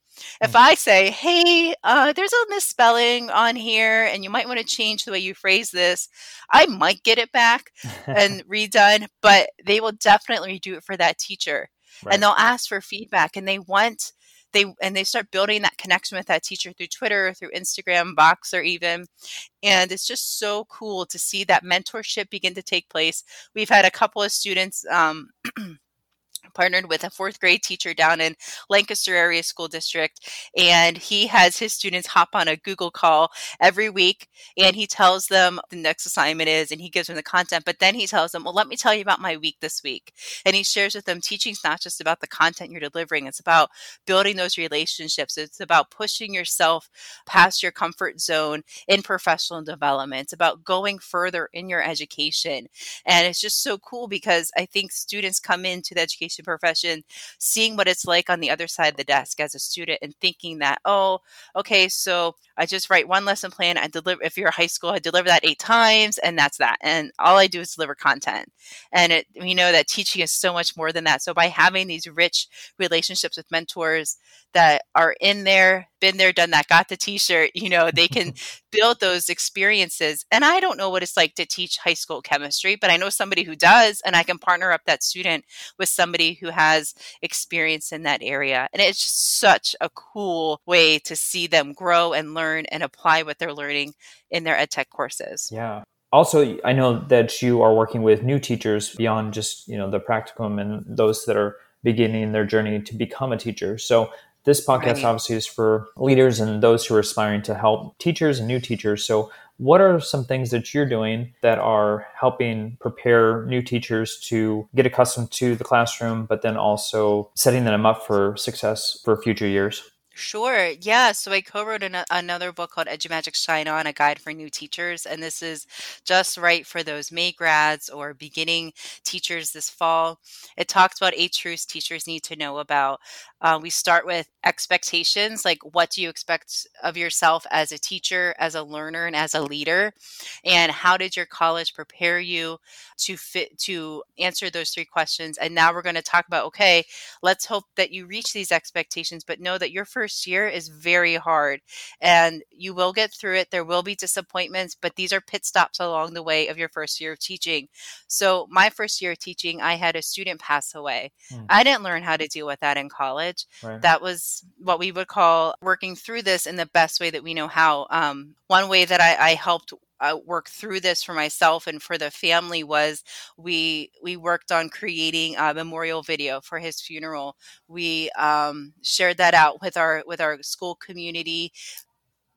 If 0.42 0.52
mm. 0.52 0.60
I 0.60 0.74
say, 0.74 1.10
hey, 1.10 1.74
uh, 1.82 2.12
there's 2.12 2.32
a 2.32 2.50
misspelling 2.50 3.30
on 3.30 3.56
here 3.56 4.04
and 4.04 4.22
you 4.22 4.30
might 4.30 4.46
want 4.46 4.60
to 4.60 4.66
change 4.66 5.04
the 5.04 5.12
way 5.12 5.18
you 5.18 5.34
phrase 5.34 5.70
this, 5.70 6.08
I 6.50 6.66
might 6.66 7.02
get 7.02 7.18
it 7.18 7.32
back 7.32 7.70
and 8.06 8.46
redone, 8.46 9.06
but 9.20 9.50
they 9.64 9.80
will 9.80 9.92
definitely 9.92 10.58
do 10.58 10.74
it 10.74 10.84
for 10.84 10.96
that 10.96 11.18
teacher. 11.18 11.68
Right. 12.04 12.14
And 12.14 12.22
they'll 12.22 12.30
ask 12.30 12.68
for 12.68 12.80
feedback 12.80 13.36
and 13.36 13.46
they 13.46 13.58
want 13.58 14.12
they 14.52 14.66
and 14.80 14.94
they 14.94 15.04
start 15.04 15.30
building 15.30 15.62
that 15.62 15.78
connection 15.78 16.16
with 16.16 16.26
that 16.26 16.42
teacher 16.42 16.72
through 16.72 16.88
Twitter, 16.88 17.34
through 17.34 17.50
Instagram, 17.50 18.14
Voxer 18.14 18.64
even. 18.64 19.06
And 19.62 19.92
it's 19.92 20.06
just 20.06 20.38
so 20.38 20.64
cool 20.66 21.06
to 21.06 21.18
see 21.18 21.44
that 21.44 21.64
mentorship 21.64 22.30
begin 22.30 22.54
to 22.54 22.62
take 22.62 22.88
place. 22.88 23.24
We've 23.54 23.68
had 23.68 23.84
a 23.84 23.90
couple 23.90 24.22
of 24.22 24.32
students 24.32 24.84
um, 24.90 25.28
partnered 26.54 26.88
with 26.88 27.04
a 27.04 27.10
fourth 27.10 27.40
grade 27.40 27.62
teacher 27.62 27.94
down 27.94 28.20
in 28.20 28.34
Lancaster 28.68 29.14
area 29.14 29.42
school 29.42 29.68
district 29.68 30.28
and 30.56 30.98
he 30.98 31.26
has 31.26 31.56
his 31.56 31.72
students 31.72 32.08
hop 32.08 32.30
on 32.34 32.48
a 32.48 32.56
google 32.56 32.90
call 32.90 33.30
every 33.60 33.88
week 33.88 34.28
and 34.56 34.76
he 34.76 34.86
tells 34.86 35.26
them 35.26 35.60
the 35.70 35.76
next 35.76 36.06
assignment 36.06 36.48
is 36.48 36.70
and 36.70 36.80
he 36.80 36.88
gives 36.88 37.06
them 37.06 37.16
the 37.16 37.22
content 37.22 37.64
but 37.64 37.78
then 37.78 37.94
he 37.94 38.06
tells 38.06 38.32
them 38.32 38.44
well 38.44 38.54
let 38.54 38.68
me 38.68 38.76
tell 38.76 38.94
you 38.94 39.02
about 39.02 39.20
my 39.20 39.36
week 39.36 39.56
this 39.60 39.82
week 39.82 40.12
and 40.44 40.54
he 40.54 40.62
shares 40.62 40.94
with 40.94 41.04
them 41.04 41.20
teaching's 41.20 41.64
not 41.64 41.80
just 41.80 42.00
about 42.00 42.20
the 42.20 42.26
content 42.26 42.70
you're 42.70 42.80
delivering 42.80 43.26
it's 43.26 43.40
about 43.40 43.70
building 44.06 44.36
those 44.36 44.58
relationships 44.58 45.36
it's 45.38 45.60
about 45.60 45.90
pushing 45.90 46.34
yourself 46.34 46.90
past 47.26 47.62
your 47.62 47.72
comfort 47.72 48.20
zone 48.20 48.62
in 48.88 49.02
professional 49.02 49.62
development 49.62 50.22
it's 50.22 50.32
about 50.32 50.64
going 50.64 50.98
further 50.98 51.48
in 51.52 51.68
your 51.68 51.82
education 51.82 52.66
and 53.06 53.26
it's 53.26 53.40
just 53.40 53.62
so 53.62 53.78
cool 53.78 54.08
because 54.08 54.50
i 54.56 54.64
think 54.66 54.92
students 54.92 55.40
come 55.40 55.64
into 55.64 55.94
the 55.94 56.00
education 56.00 56.31
profession, 56.40 57.02
seeing 57.38 57.76
what 57.76 57.88
it's 57.88 58.06
like 58.06 58.30
on 58.30 58.40
the 58.40 58.50
other 58.50 58.66
side 58.66 58.92
of 58.92 58.96
the 58.96 59.04
desk 59.04 59.40
as 59.40 59.54
a 59.54 59.58
student 59.58 59.98
and 60.02 60.14
thinking 60.20 60.58
that, 60.58 60.78
oh, 60.84 61.18
okay, 61.56 61.88
so 61.88 62.36
I 62.56 62.66
just 62.66 62.90
write 62.90 63.08
one 63.08 63.24
lesson 63.24 63.50
plan. 63.50 63.76
I 63.76 63.88
deliver, 63.88 64.22
if 64.22 64.36
you're 64.36 64.48
a 64.48 64.54
high 64.54 64.66
school, 64.66 64.90
I 64.90 64.98
deliver 64.98 65.28
that 65.28 65.44
eight 65.44 65.58
times 65.58 66.18
and 66.18 66.38
that's 66.38 66.58
that. 66.58 66.76
And 66.80 67.12
all 67.18 67.36
I 67.36 67.46
do 67.46 67.60
is 67.60 67.74
deliver 67.74 67.94
content. 67.94 68.48
And 68.92 69.12
it, 69.12 69.26
we 69.40 69.54
know 69.54 69.72
that 69.72 69.88
teaching 69.88 70.22
is 70.22 70.32
so 70.32 70.52
much 70.52 70.76
more 70.76 70.92
than 70.92 71.04
that. 71.04 71.22
So 71.22 71.34
by 71.34 71.46
having 71.46 71.88
these 71.88 72.06
rich 72.06 72.48
relationships 72.78 73.36
with 73.36 73.50
mentors 73.50 74.16
that 74.54 74.82
are 74.94 75.14
in 75.20 75.44
there, 75.44 75.88
been 76.02 76.18
there, 76.18 76.32
done 76.32 76.50
that, 76.50 76.66
got 76.66 76.88
the 76.88 76.96
t-shirt, 76.96 77.52
you 77.54 77.70
know, 77.70 77.90
they 77.90 78.08
can 78.08 78.34
build 78.72 79.00
those 79.00 79.30
experiences. 79.30 80.26
And 80.30 80.44
I 80.44 80.60
don't 80.60 80.76
know 80.76 80.90
what 80.90 81.02
it's 81.02 81.16
like 81.16 81.34
to 81.36 81.46
teach 81.46 81.78
high 81.78 81.94
school 81.94 82.20
chemistry, 82.20 82.76
but 82.76 82.90
I 82.90 82.98
know 82.98 83.08
somebody 83.08 83.44
who 83.44 83.56
does, 83.56 84.02
and 84.04 84.16
I 84.16 84.24
can 84.24 84.38
partner 84.38 84.72
up 84.72 84.82
that 84.86 85.02
student 85.02 85.44
with 85.78 85.88
somebody 85.88 86.34
who 86.34 86.50
has 86.50 86.94
experience 87.22 87.92
in 87.92 88.02
that 88.02 88.20
area. 88.22 88.68
And 88.72 88.82
it's 88.82 88.98
just 88.98 89.38
such 89.38 89.76
a 89.80 89.88
cool 89.88 90.60
way 90.66 90.98
to 90.98 91.16
see 91.16 91.46
them 91.46 91.72
grow 91.72 92.12
and 92.12 92.34
learn 92.34 92.66
and 92.66 92.82
apply 92.82 93.22
what 93.22 93.38
they're 93.38 93.54
learning 93.54 93.94
in 94.30 94.44
their 94.44 94.56
ed 94.56 94.70
tech 94.70 94.90
courses. 94.90 95.48
Yeah 95.52 95.84
also 96.12 96.58
i 96.62 96.74
know 96.74 96.98
that 97.08 97.40
you 97.40 97.62
are 97.62 97.72
working 97.74 98.02
with 98.02 98.22
new 98.22 98.38
teachers 98.38 98.94
beyond 98.96 99.32
just 99.32 99.66
you 99.66 99.78
know 99.78 99.90
the 99.90 99.98
practicum 99.98 100.60
and 100.60 100.84
those 100.86 101.24
that 101.24 101.38
are 101.38 101.56
beginning 101.82 102.32
their 102.32 102.44
journey 102.44 102.80
to 102.82 102.94
become 102.94 103.32
a 103.32 103.36
teacher 103.38 103.78
so 103.78 104.10
this 104.44 104.64
podcast 104.64 104.96
right. 104.96 105.04
obviously 105.04 105.36
is 105.36 105.46
for 105.46 105.88
leaders 105.96 106.40
and 106.40 106.62
those 106.62 106.84
who 106.84 106.94
are 106.94 107.00
aspiring 107.00 107.42
to 107.42 107.54
help 107.54 107.96
teachers 107.98 108.38
and 108.38 108.48
new 108.48 108.60
teachers. 108.60 109.04
So, 109.04 109.30
what 109.58 109.80
are 109.80 110.00
some 110.00 110.24
things 110.24 110.50
that 110.50 110.74
you're 110.74 110.88
doing 110.88 111.34
that 111.42 111.58
are 111.58 112.06
helping 112.18 112.76
prepare 112.80 113.44
new 113.46 113.62
teachers 113.62 114.18
to 114.28 114.68
get 114.74 114.86
accustomed 114.86 115.30
to 115.32 115.54
the 115.54 115.62
classroom, 115.62 116.26
but 116.26 116.42
then 116.42 116.56
also 116.56 117.30
setting 117.34 117.64
them 117.64 117.86
up 117.86 118.04
for 118.04 118.36
success 118.36 119.00
for 119.04 119.20
future 119.22 119.46
years? 119.46 119.91
Sure. 120.14 120.68
Yeah. 120.80 121.12
So 121.12 121.32
I 121.32 121.40
co-wrote 121.40 121.82
an, 121.82 121.96
another 122.10 122.52
book 122.52 122.70
called 122.72 122.86
EduMagic 122.86 123.34
Shine 123.34 123.66
On, 123.66 123.86
a 123.86 123.92
guide 123.94 124.18
for 124.20 124.32
new 124.32 124.50
teachers. 124.50 125.06
And 125.06 125.22
this 125.22 125.42
is 125.42 125.66
just 126.04 126.36
right 126.36 126.66
for 126.66 126.82
those 126.82 127.10
May 127.10 127.32
grads 127.32 127.88
or 127.88 128.12
beginning 128.12 128.72
teachers 129.04 129.52
this 129.52 129.70
fall. 129.70 130.20
It 130.56 130.68
talks 130.68 130.98
about 130.98 131.14
eight 131.16 131.32
truths 131.32 131.64
teachers 131.64 132.06
need 132.06 132.22
to 132.24 132.36
know 132.36 132.58
about. 132.58 133.00
Uh, 133.40 133.58
we 133.60 133.70
start 133.70 134.04
with 134.06 134.28
expectations, 134.44 135.44
like 135.44 135.58
what 135.74 135.90
do 135.90 136.02
you 136.02 136.08
expect 136.08 136.66
of 136.82 136.96
yourself 136.96 137.44
as 137.50 137.72
a 137.72 137.78
teacher, 137.78 138.34
as 138.38 138.54
a 138.54 138.62
learner, 138.62 139.06
and 139.06 139.16
as 139.16 139.34
a 139.34 139.42
leader? 139.42 139.92
And 140.44 140.70
how 140.70 140.96
did 140.96 141.16
your 141.16 141.26
college 141.26 141.74
prepare 141.74 142.18
you 142.20 142.58
to 142.98 143.16
fit 143.16 143.58
to 143.60 144.02
answer 144.18 144.50
those 144.50 144.70
three 144.70 144.84
questions? 144.84 145.38
And 145.38 145.54
now 145.54 145.72
we're 145.72 145.82
going 145.82 145.94
to 145.94 146.02
talk 146.02 146.26
about, 146.26 146.46
okay, 146.46 146.84
let's 147.22 147.46
hope 147.46 147.64
that 147.76 147.92
you 147.92 148.06
reach 148.06 148.32
these 148.32 148.52
expectations, 148.52 149.24
but 149.24 149.40
know 149.40 149.58
that 149.58 149.72
your 149.72 149.84
first 149.84 150.01
first 150.02 150.26
year 150.26 150.48
is 150.48 150.66
very 150.66 151.14
hard 151.14 151.60
and 152.00 152.42
you 152.50 152.74
will 152.74 152.92
get 152.92 153.12
through 153.12 153.36
it. 153.36 153.52
There 153.52 153.64
will 153.64 153.84
be 153.84 153.94
disappointments, 153.94 154.76
but 154.80 154.96
these 154.96 155.12
are 155.12 155.20
pit 155.20 155.46
stops 155.46 155.78
along 155.78 156.14
the 156.14 156.24
way 156.24 156.48
of 156.48 156.58
your 156.58 156.68
first 156.68 157.00
year 157.00 157.12
of 157.12 157.20
teaching. 157.20 157.68
So, 158.08 158.48
my 158.50 158.68
first 158.68 159.00
year 159.00 159.12
of 159.12 159.20
teaching, 159.20 159.60
I 159.60 159.74
had 159.74 159.94
a 159.94 160.02
student 160.02 160.40
pass 160.40 160.74
away. 160.74 161.12
Mm. 161.32 161.46
I 161.48 161.62
didn't 161.62 161.84
learn 161.84 162.02
how 162.02 162.16
to 162.16 162.26
deal 162.26 162.48
with 162.48 162.58
that 162.60 162.76
in 162.76 162.88
college. 162.88 163.46
Right. 163.62 163.80
That 163.80 164.02
was 164.02 164.44
what 164.58 164.80
we 164.80 164.90
would 164.90 165.06
call 165.06 165.54
working 165.62 165.94
through 165.94 166.22
this 166.22 166.46
in 166.46 166.56
the 166.56 166.66
best 166.66 167.00
way 167.00 167.10
that 167.10 167.22
we 167.22 167.32
know 167.32 167.46
how. 167.46 167.86
Um, 167.90 168.34
one 168.48 168.68
way 168.68 168.84
that 168.84 169.00
I, 169.00 169.30
I 169.30 169.34
helped 169.34 169.72
uh, 170.02 170.18
work 170.26 170.48
through 170.48 170.80
this 170.80 171.02
for 171.02 171.14
myself 171.14 171.66
and 171.66 171.82
for 171.82 171.96
the 171.96 172.10
family 172.10 172.64
was 172.64 173.04
we 173.36 173.90
we 174.02 174.16
worked 174.16 174.52
on 174.52 174.68
creating 174.68 175.36
a 175.38 175.54
memorial 175.54 176.02
video 176.02 176.40
for 176.40 176.58
his 176.58 176.80
funeral. 176.80 177.36
We 177.68 178.10
um, 178.18 178.74
shared 178.82 179.18
that 179.18 179.34
out 179.34 179.62
with 179.62 179.76
our 179.76 180.02
with 180.06 180.20
our 180.20 180.42
school 180.42 180.74
community 180.74 181.52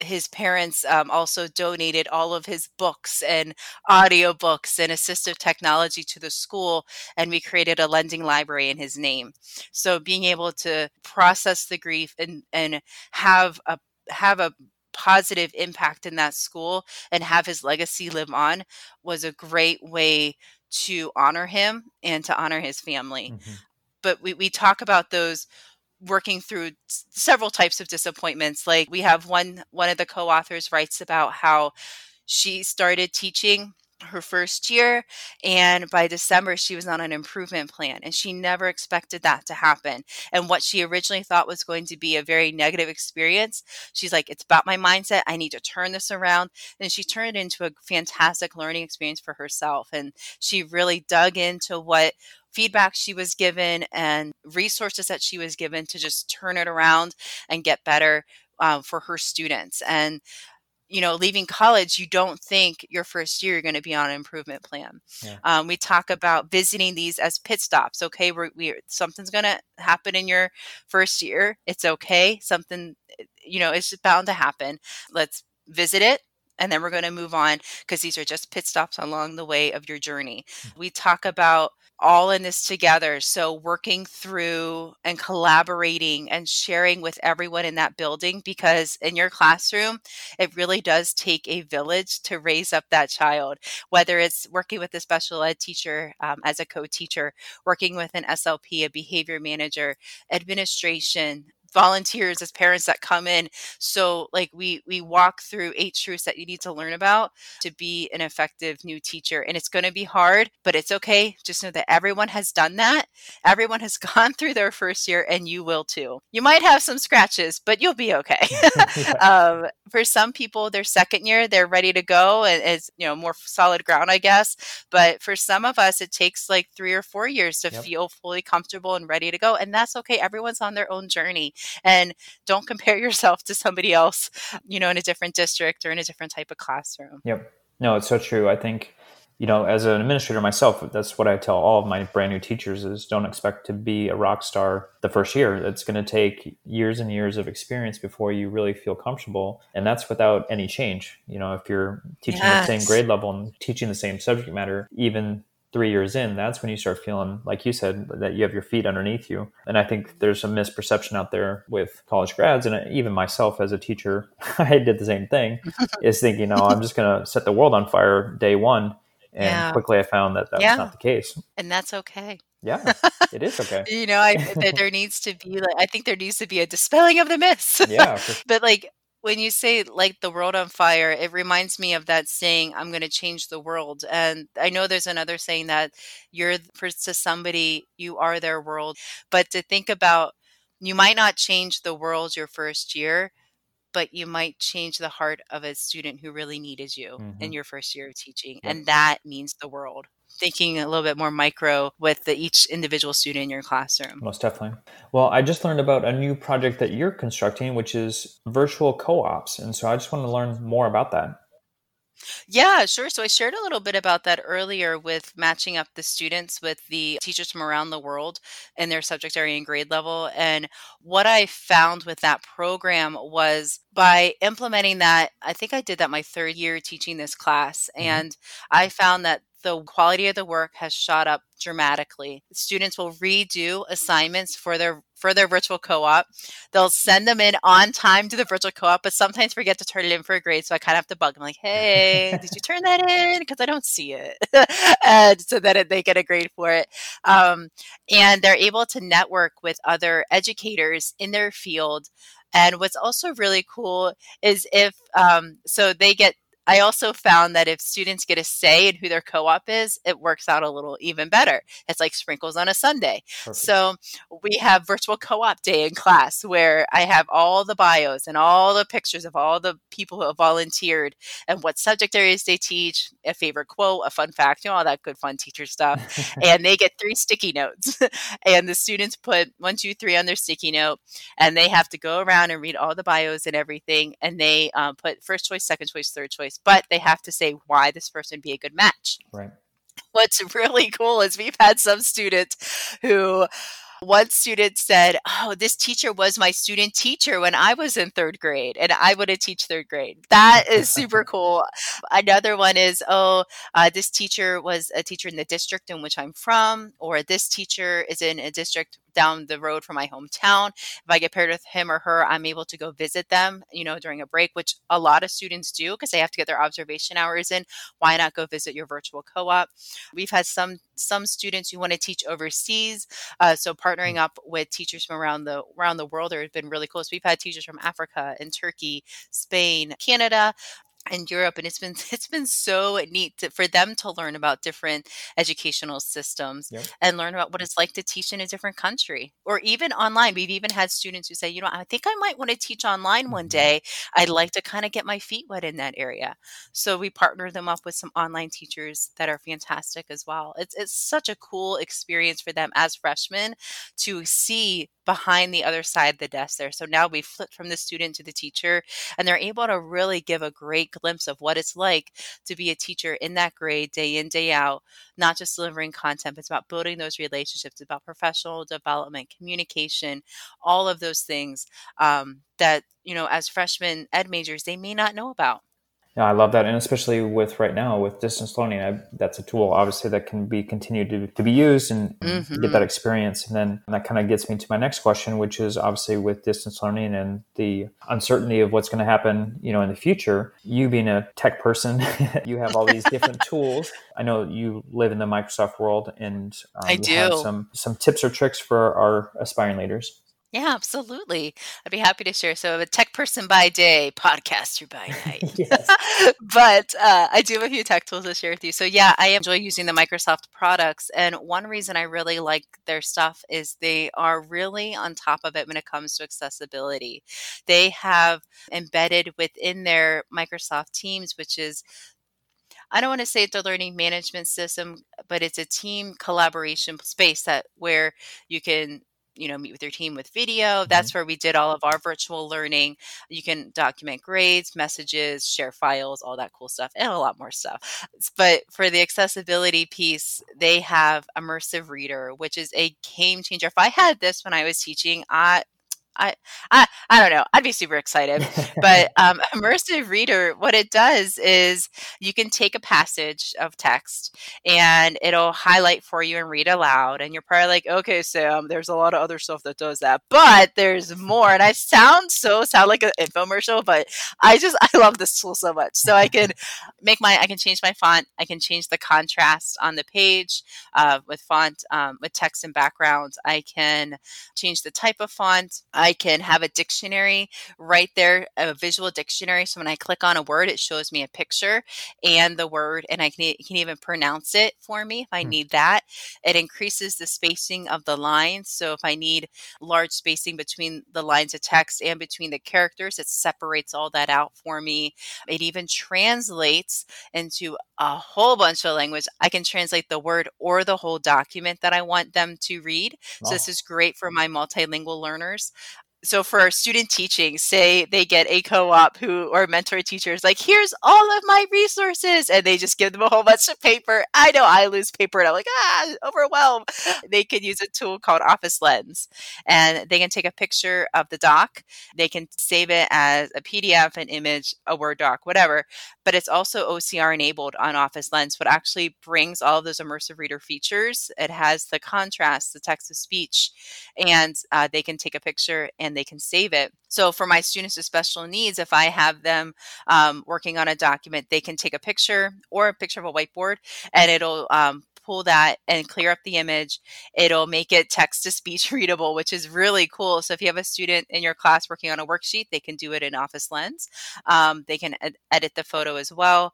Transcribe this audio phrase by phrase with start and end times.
[0.02, 3.56] his parents um, also donated all of his books and
[3.90, 8.98] audiobooks and assistive technology to the school and we created a lending library in his
[8.98, 9.32] name
[9.72, 12.82] so being able to process the grief and and
[13.12, 13.80] have a
[14.10, 14.52] have a
[14.96, 18.64] positive impact in that school and have his legacy live on
[19.04, 20.38] was a great way
[20.72, 23.32] to honor him and to honor his family.
[23.34, 23.52] Mm-hmm.
[24.02, 25.48] But we, we talk about those
[26.00, 28.68] working through several types of disappointments.
[28.68, 31.72] Like we have one one of the co-authors writes about how
[32.26, 35.06] she started teaching her first year
[35.44, 39.54] and by december she was on an improvement plan and she never expected that to
[39.54, 40.04] happen.
[40.34, 44.30] And what she originally thought was going to be a very negative experience she's like
[44.30, 45.22] it's about my mindset.
[45.28, 46.50] I need to turn this around.
[46.80, 51.38] And she turned it into a fantastic learning experience for herself and she really dug
[51.38, 52.14] into what
[52.52, 57.16] feedback she was given and resources that she was given to just turn it around
[57.50, 58.24] and get better
[58.60, 59.82] um, for her students.
[59.88, 60.22] And
[60.88, 64.10] you know, leaving college, you don't think your first year you're going to be on
[64.10, 65.02] an improvement plan.
[65.24, 65.38] Yeah.
[65.44, 68.02] Um, we talk about visiting these as pit stops.
[68.02, 70.52] Okay, we're, we something's going to happen in your
[70.88, 71.58] first year.
[71.66, 72.40] It's okay.
[72.42, 74.80] Something, eh, you know, it's bound to happen.
[75.12, 76.22] Let's visit it
[76.60, 79.46] and then we're going to move on because these are just pit stops along the
[79.46, 80.46] way of your journey.
[80.48, 80.80] Mm-hmm.
[80.80, 83.20] We talk about all in this together.
[83.22, 89.30] So, working through and collaborating and sharing with everyone in that building because in your
[89.30, 90.00] classroom,
[90.40, 93.58] it really does take a village to raise up that child,
[93.90, 97.34] whether it's working with a special ed teacher um, as a co teacher,
[97.66, 99.96] working with an SLP, a behavior manager,
[100.32, 103.50] administration, volunteers as parents that come in.
[103.78, 107.72] So like we we walk through eight truths that you need to learn about to
[107.72, 111.36] be an effective new teacher and it's going to be hard but it's okay.
[111.44, 113.06] Just know that everyone has done that.
[113.46, 116.20] Everyone has gone through their first year and you will too.
[116.32, 118.48] You might have some scratches but you'll be okay.
[119.22, 123.16] Um, for some people their second year they're ready to go and it's you know
[123.16, 124.56] more solid ground i guess.
[124.90, 127.84] But for some of us it takes like three or four years to yep.
[127.84, 130.18] feel fully comfortable and ready to go and that's okay.
[130.20, 131.54] Everyone's on their own journey
[131.84, 132.14] and
[132.46, 134.30] don't compare yourself to somebody else,
[134.66, 137.22] you know, in a different district or in a different type of classroom.
[137.24, 137.52] Yep.
[137.80, 138.48] No, it's so true.
[138.50, 138.96] I think,
[139.38, 142.40] you know, as an administrator myself, that's what I tell all of my brand new
[142.40, 145.56] teachers is don't expect to be a rock star the first year.
[145.56, 149.62] It's going to take years and years of experience before you really feel comfortable.
[149.74, 151.20] And that's without any change.
[151.28, 152.66] You know, if you're teaching yes.
[152.66, 155.44] the same grade level and teaching the same subject matter, even
[155.76, 158.62] three years in, that's when you start feeling, like you said, that you have your
[158.62, 159.52] feet underneath you.
[159.68, 163.74] And I think there's a misperception out there with college grads, and even myself as
[163.74, 165.60] a teacher, I did the same thing,
[166.02, 168.96] is thinking, oh, I'm just going to set the world on fire day one.
[169.34, 169.72] And yeah.
[169.74, 170.78] quickly I found that that's yeah.
[170.78, 171.38] not the case.
[171.58, 172.40] And that's okay.
[172.64, 172.94] Yeah,
[173.34, 173.84] it is okay.
[173.90, 176.66] you know, I, there needs to be like I think there needs to be a
[176.66, 177.82] dispelling of the myths.
[177.88, 178.90] Yeah, but like
[179.26, 182.92] when you say like the world on fire, it reminds me of that saying, I'm
[182.92, 184.06] going to change the world.
[184.08, 185.94] And I know there's another saying that
[186.32, 189.00] you're for to somebody, you are their world.
[189.32, 190.34] But to think about,
[190.80, 193.32] you might not change the world your first year,
[193.96, 197.42] but you might change the heart of a student who really needed you mm-hmm.
[197.42, 198.60] in your first year of teaching.
[198.62, 198.76] Yep.
[198.76, 200.06] And that means the world
[200.40, 204.20] thinking a little bit more micro with the, each individual student in your classroom.
[204.22, 204.78] Most definitely.
[205.12, 209.24] Well, I just learned about a new project that you're constructing, which is virtual co
[209.24, 209.60] ops.
[209.60, 211.40] And so I just want to learn more about that.
[212.48, 213.10] Yeah, sure.
[213.10, 216.86] So I shared a little bit about that earlier with matching up the students with
[216.88, 218.40] the teachers from around the world
[218.78, 220.30] in their subject area and grade level.
[220.36, 220.70] And
[221.02, 226.10] what I found with that program was by implementing that, I think I did that
[226.10, 227.90] my third year teaching this class.
[227.98, 228.08] Mm-hmm.
[228.08, 228.38] And
[228.72, 232.44] I found that the quality of the work has shot up dramatically.
[232.54, 236.28] Students will redo assignments for their for their virtual co-op.
[236.72, 240.06] They'll send them in on time to the virtual co-op, but sometimes forget to turn
[240.06, 240.66] it in for a grade.
[240.66, 243.40] So I kind of have to bug them, like, "Hey, did you turn that in?
[243.40, 244.38] Because I don't see it,"
[245.06, 246.88] and so that they get a grade for it.
[247.24, 247.70] Um,
[248.12, 252.10] and they're able to network with other educators in their field.
[252.54, 256.36] And what's also really cool is if um, so they get
[256.68, 260.20] I also found that if students get a say in who their co-op is, it
[260.20, 261.62] works out a little even better.
[261.88, 263.22] It's like sprinkles on a sundae.
[263.44, 263.66] Perfect.
[263.66, 263.96] So
[264.44, 268.74] we have virtual co-op day in class where I have all the bios and all
[268.74, 271.16] the pictures of all the people who have volunteered
[271.48, 274.84] and what subject areas they teach, a favorite quote, a fun fact, you know, all
[274.84, 276.36] that good fun teacher stuff.
[276.44, 278.00] and they get three sticky notes.
[278.46, 281.00] and the students put one, two, three on their sticky note
[281.38, 284.16] and they have to go around and read all the bios and everything.
[284.22, 287.56] And they um, put first choice, second choice, third choice but they have to say
[287.68, 289.20] why this person be a good match.
[289.32, 289.52] Right.
[290.12, 293.48] What's really cool is we've had some students who
[294.02, 298.40] one student said, Oh, this teacher was my student teacher when I was in third
[298.40, 300.26] grade, and I want to teach third grade.
[300.30, 301.64] That is super cool.
[302.12, 306.18] Another one is, Oh, uh, this teacher was a teacher in the district in which
[306.18, 310.70] I'm from, or this teacher is in a district down the road from my hometown.
[310.76, 313.84] If I get paired with him or her, I'm able to go visit them, you
[313.84, 316.48] know, during a break, which a lot of students do because they have to get
[316.48, 317.66] their observation hours in.
[318.00, 319.70] Why not go visit your virtual co-op?
[320.14, 323.08] We've had some some students who want to teach overseas,
[323.40, 326.88] uh, so partnering up with teachers from around the around the world has been really
[326.88, 327.04] cool.
[327.04, 330.54] So we've had teachers from Africa and Turkey, Spain, Canada,
[331.12, 334.62] in Europe, and it's been it's been so neat to, for them to learn about
[334.62, 336.90] different educational systems Yep.
[337.02, 340.34] and learn about what it's like to teach in a different country or even online.
[340.36, 342.86] We've even had students who say, you know, I think I might want to teach
[342.86, 343.48] online one Mhm.
[343.48, 343.82] day.
[344.16, 346.36] I'd like to kind of get my feet wet in that area.
[346.74, 350.54] So we partner them up with some online teachers that are fantastic as well.
[350.58, 353.56] It's it's such a cool experience for them as freshmen
[353.98, 356.72] to see behind the other side of the desk there.
[356.72, 358.84] So now we flip from the student to the teacher
[359.18, 362.12] and they're able to really give a great glimpse of what it's like
[362.46, 364.84] to be a teacher in that grade day in day out
[365.18, 370.22] not just delivering content but it's about building those relationships about professional development communication
[370.62, 371.66] all of those things
[372.00, 375.62] um, that you know as freshmen ed majors they may not know about
[376.18, 379.44] Yeah, I love that, and especially with right now with distance learning, I, that's a
[379.44, 383.48] tool obviously that can be continued to, to be used and, and get that experience.
[383.48, 386.44] And then that kind of gets me to my next question, which is obviously with
[386.44, 390.54] distance learning and the uncertainty of what's going to happen, you know, in the future.
[390.64, 392.02] You being a tech person,
[392.46, 393.92] you have all these different tools.
[394.16, 397.38] I know you live in the Microsoft world, and um, I do.
[397.44, 400.22] some some tips or tricks for our aspiring leaders.
[400.56, 401.54] Yeah absolutely
[401.86, 405.56] i'd be happy to share so i'm a tech person by day podcaster by night
[406.54, 408.72] but uh, I do have a few tech tools to share with you.
[408.72, 413.02] So yeah, I enjoy using the Microsoft products, and one reason I really like their
[413.02, 417.24] stuff is they are really on top of it when it comes to accessibility.
[417.68, 418.42] They have
[418.72, 421.84] embedded within their Microsoft Teams, which is
[422.92, 426.98] I don't want to say it's a learning management system, but it's a team collaboration
[427.02, 428.14] space that where
[428.48, 429.02] you can
[429.36, 430.90] you know meet with your team with video mm-hmm.
[430.90, 432.98] that's where we did all of our virtual learning.
[433.30, 437.52] You can document grades messages share files all that cool stuff and a lot more
[437.52, 438.08] stuff.
[438.38, 443.68] But for the accessibility piece they have immersive reader which is a game changer.
[443.68, 445.64] If i had this when i was teaching i
[446.18, 446.36] I,
[446.72, 447.44] I I don't know.
[447.54, 448.48] I'd be super excited.
[448.82, 454.36] But um, immersive reader, what it does is you can take a passage of text
[454.66, 457.22] and it'll highlight for you and read aloud.
[457.22, 460.22] And you're probably like, okay, Sam, there's a lot of other stuff that does that,
[460.30, 461.50] but there's more.
[461.50, 464.08] And I sound so sound like an infomercial, but
[464.42, 465.92] I just I love this tool so much.
[465.96, 466.52] So I can
[467.02, 468.28] make my I can change my font.
[468.40, 472.74] I can change the contrast on the page uh, with font um, with text and
[472.74, 473.34] background.
[473.46, 474.18] I can
[474.56, 475.82] change the type of font.
[475.94, 479.66] I can have a dictionary right there, a visual dictionary.
[479.66, 481.84] So when I click on a word, it shows me a picture
[482.24, 485.52] and the word, and I can, can even pronounce it for me if I Hmm.
[485.52, 486.02] need that.
[486.44, 488.70] It increases the spacing of the lines.
[488.70, 489.48] So if I need
[489.82, 494.30] large spacing between the lines of text and between the characters, it separates all that
[494.30, 495.14] out for me.
[495.48, 499.26] It even translates into a whole bunch of language.
[499.42, 503.16] I can translate the word or the whole document that I want them to read.
[503.44, 505.72] So this is great for my multilingual learners.
[506.26, 510.92] So for student teaching, say they get a co-op who or mentor teachers like, here's
[511.04, 514.26] all of my resources, and they just give them a whole bunch of paper.
[514.34, 516.90] I know I lose paper and I'm like, ah, overwhelmed.
[517.30, 519.28] They can use a tool called Office Lens,
[519.68, 521.84] and they can take a picture of the doc.
[522.18, 525.86] They can save it as a PDF, an image, a Word doc, whatever.
[526.24, 530.40] But it's also OCR enabled on Office Lens, what actually brings all of those immersive
[530.40, 531.30] reader features.
[531.38, 533.72] It has the contrast, the text to speech,
[534.18, 536.92] and uh, they can take a picture and they can save it.
[537.08, 539.74] So for my students with special needs, if I have them
[540.08, 543.34] um, working on a document, they can take a picture or a picture of a
[543.34, 543.78] whiteboard,
[544.14, 547.00] and it'll um, pull that and clear up the image.
[547.36, 550.42] It'll make it text to speech readable, which is really cool.
[550.42, 552.96] So if you have a student in your class working on a worksheet, they can
[552.96, 554.08] do it in Office Lens.
[554.46, 556.74] Um, they can ed- edit the photo as well.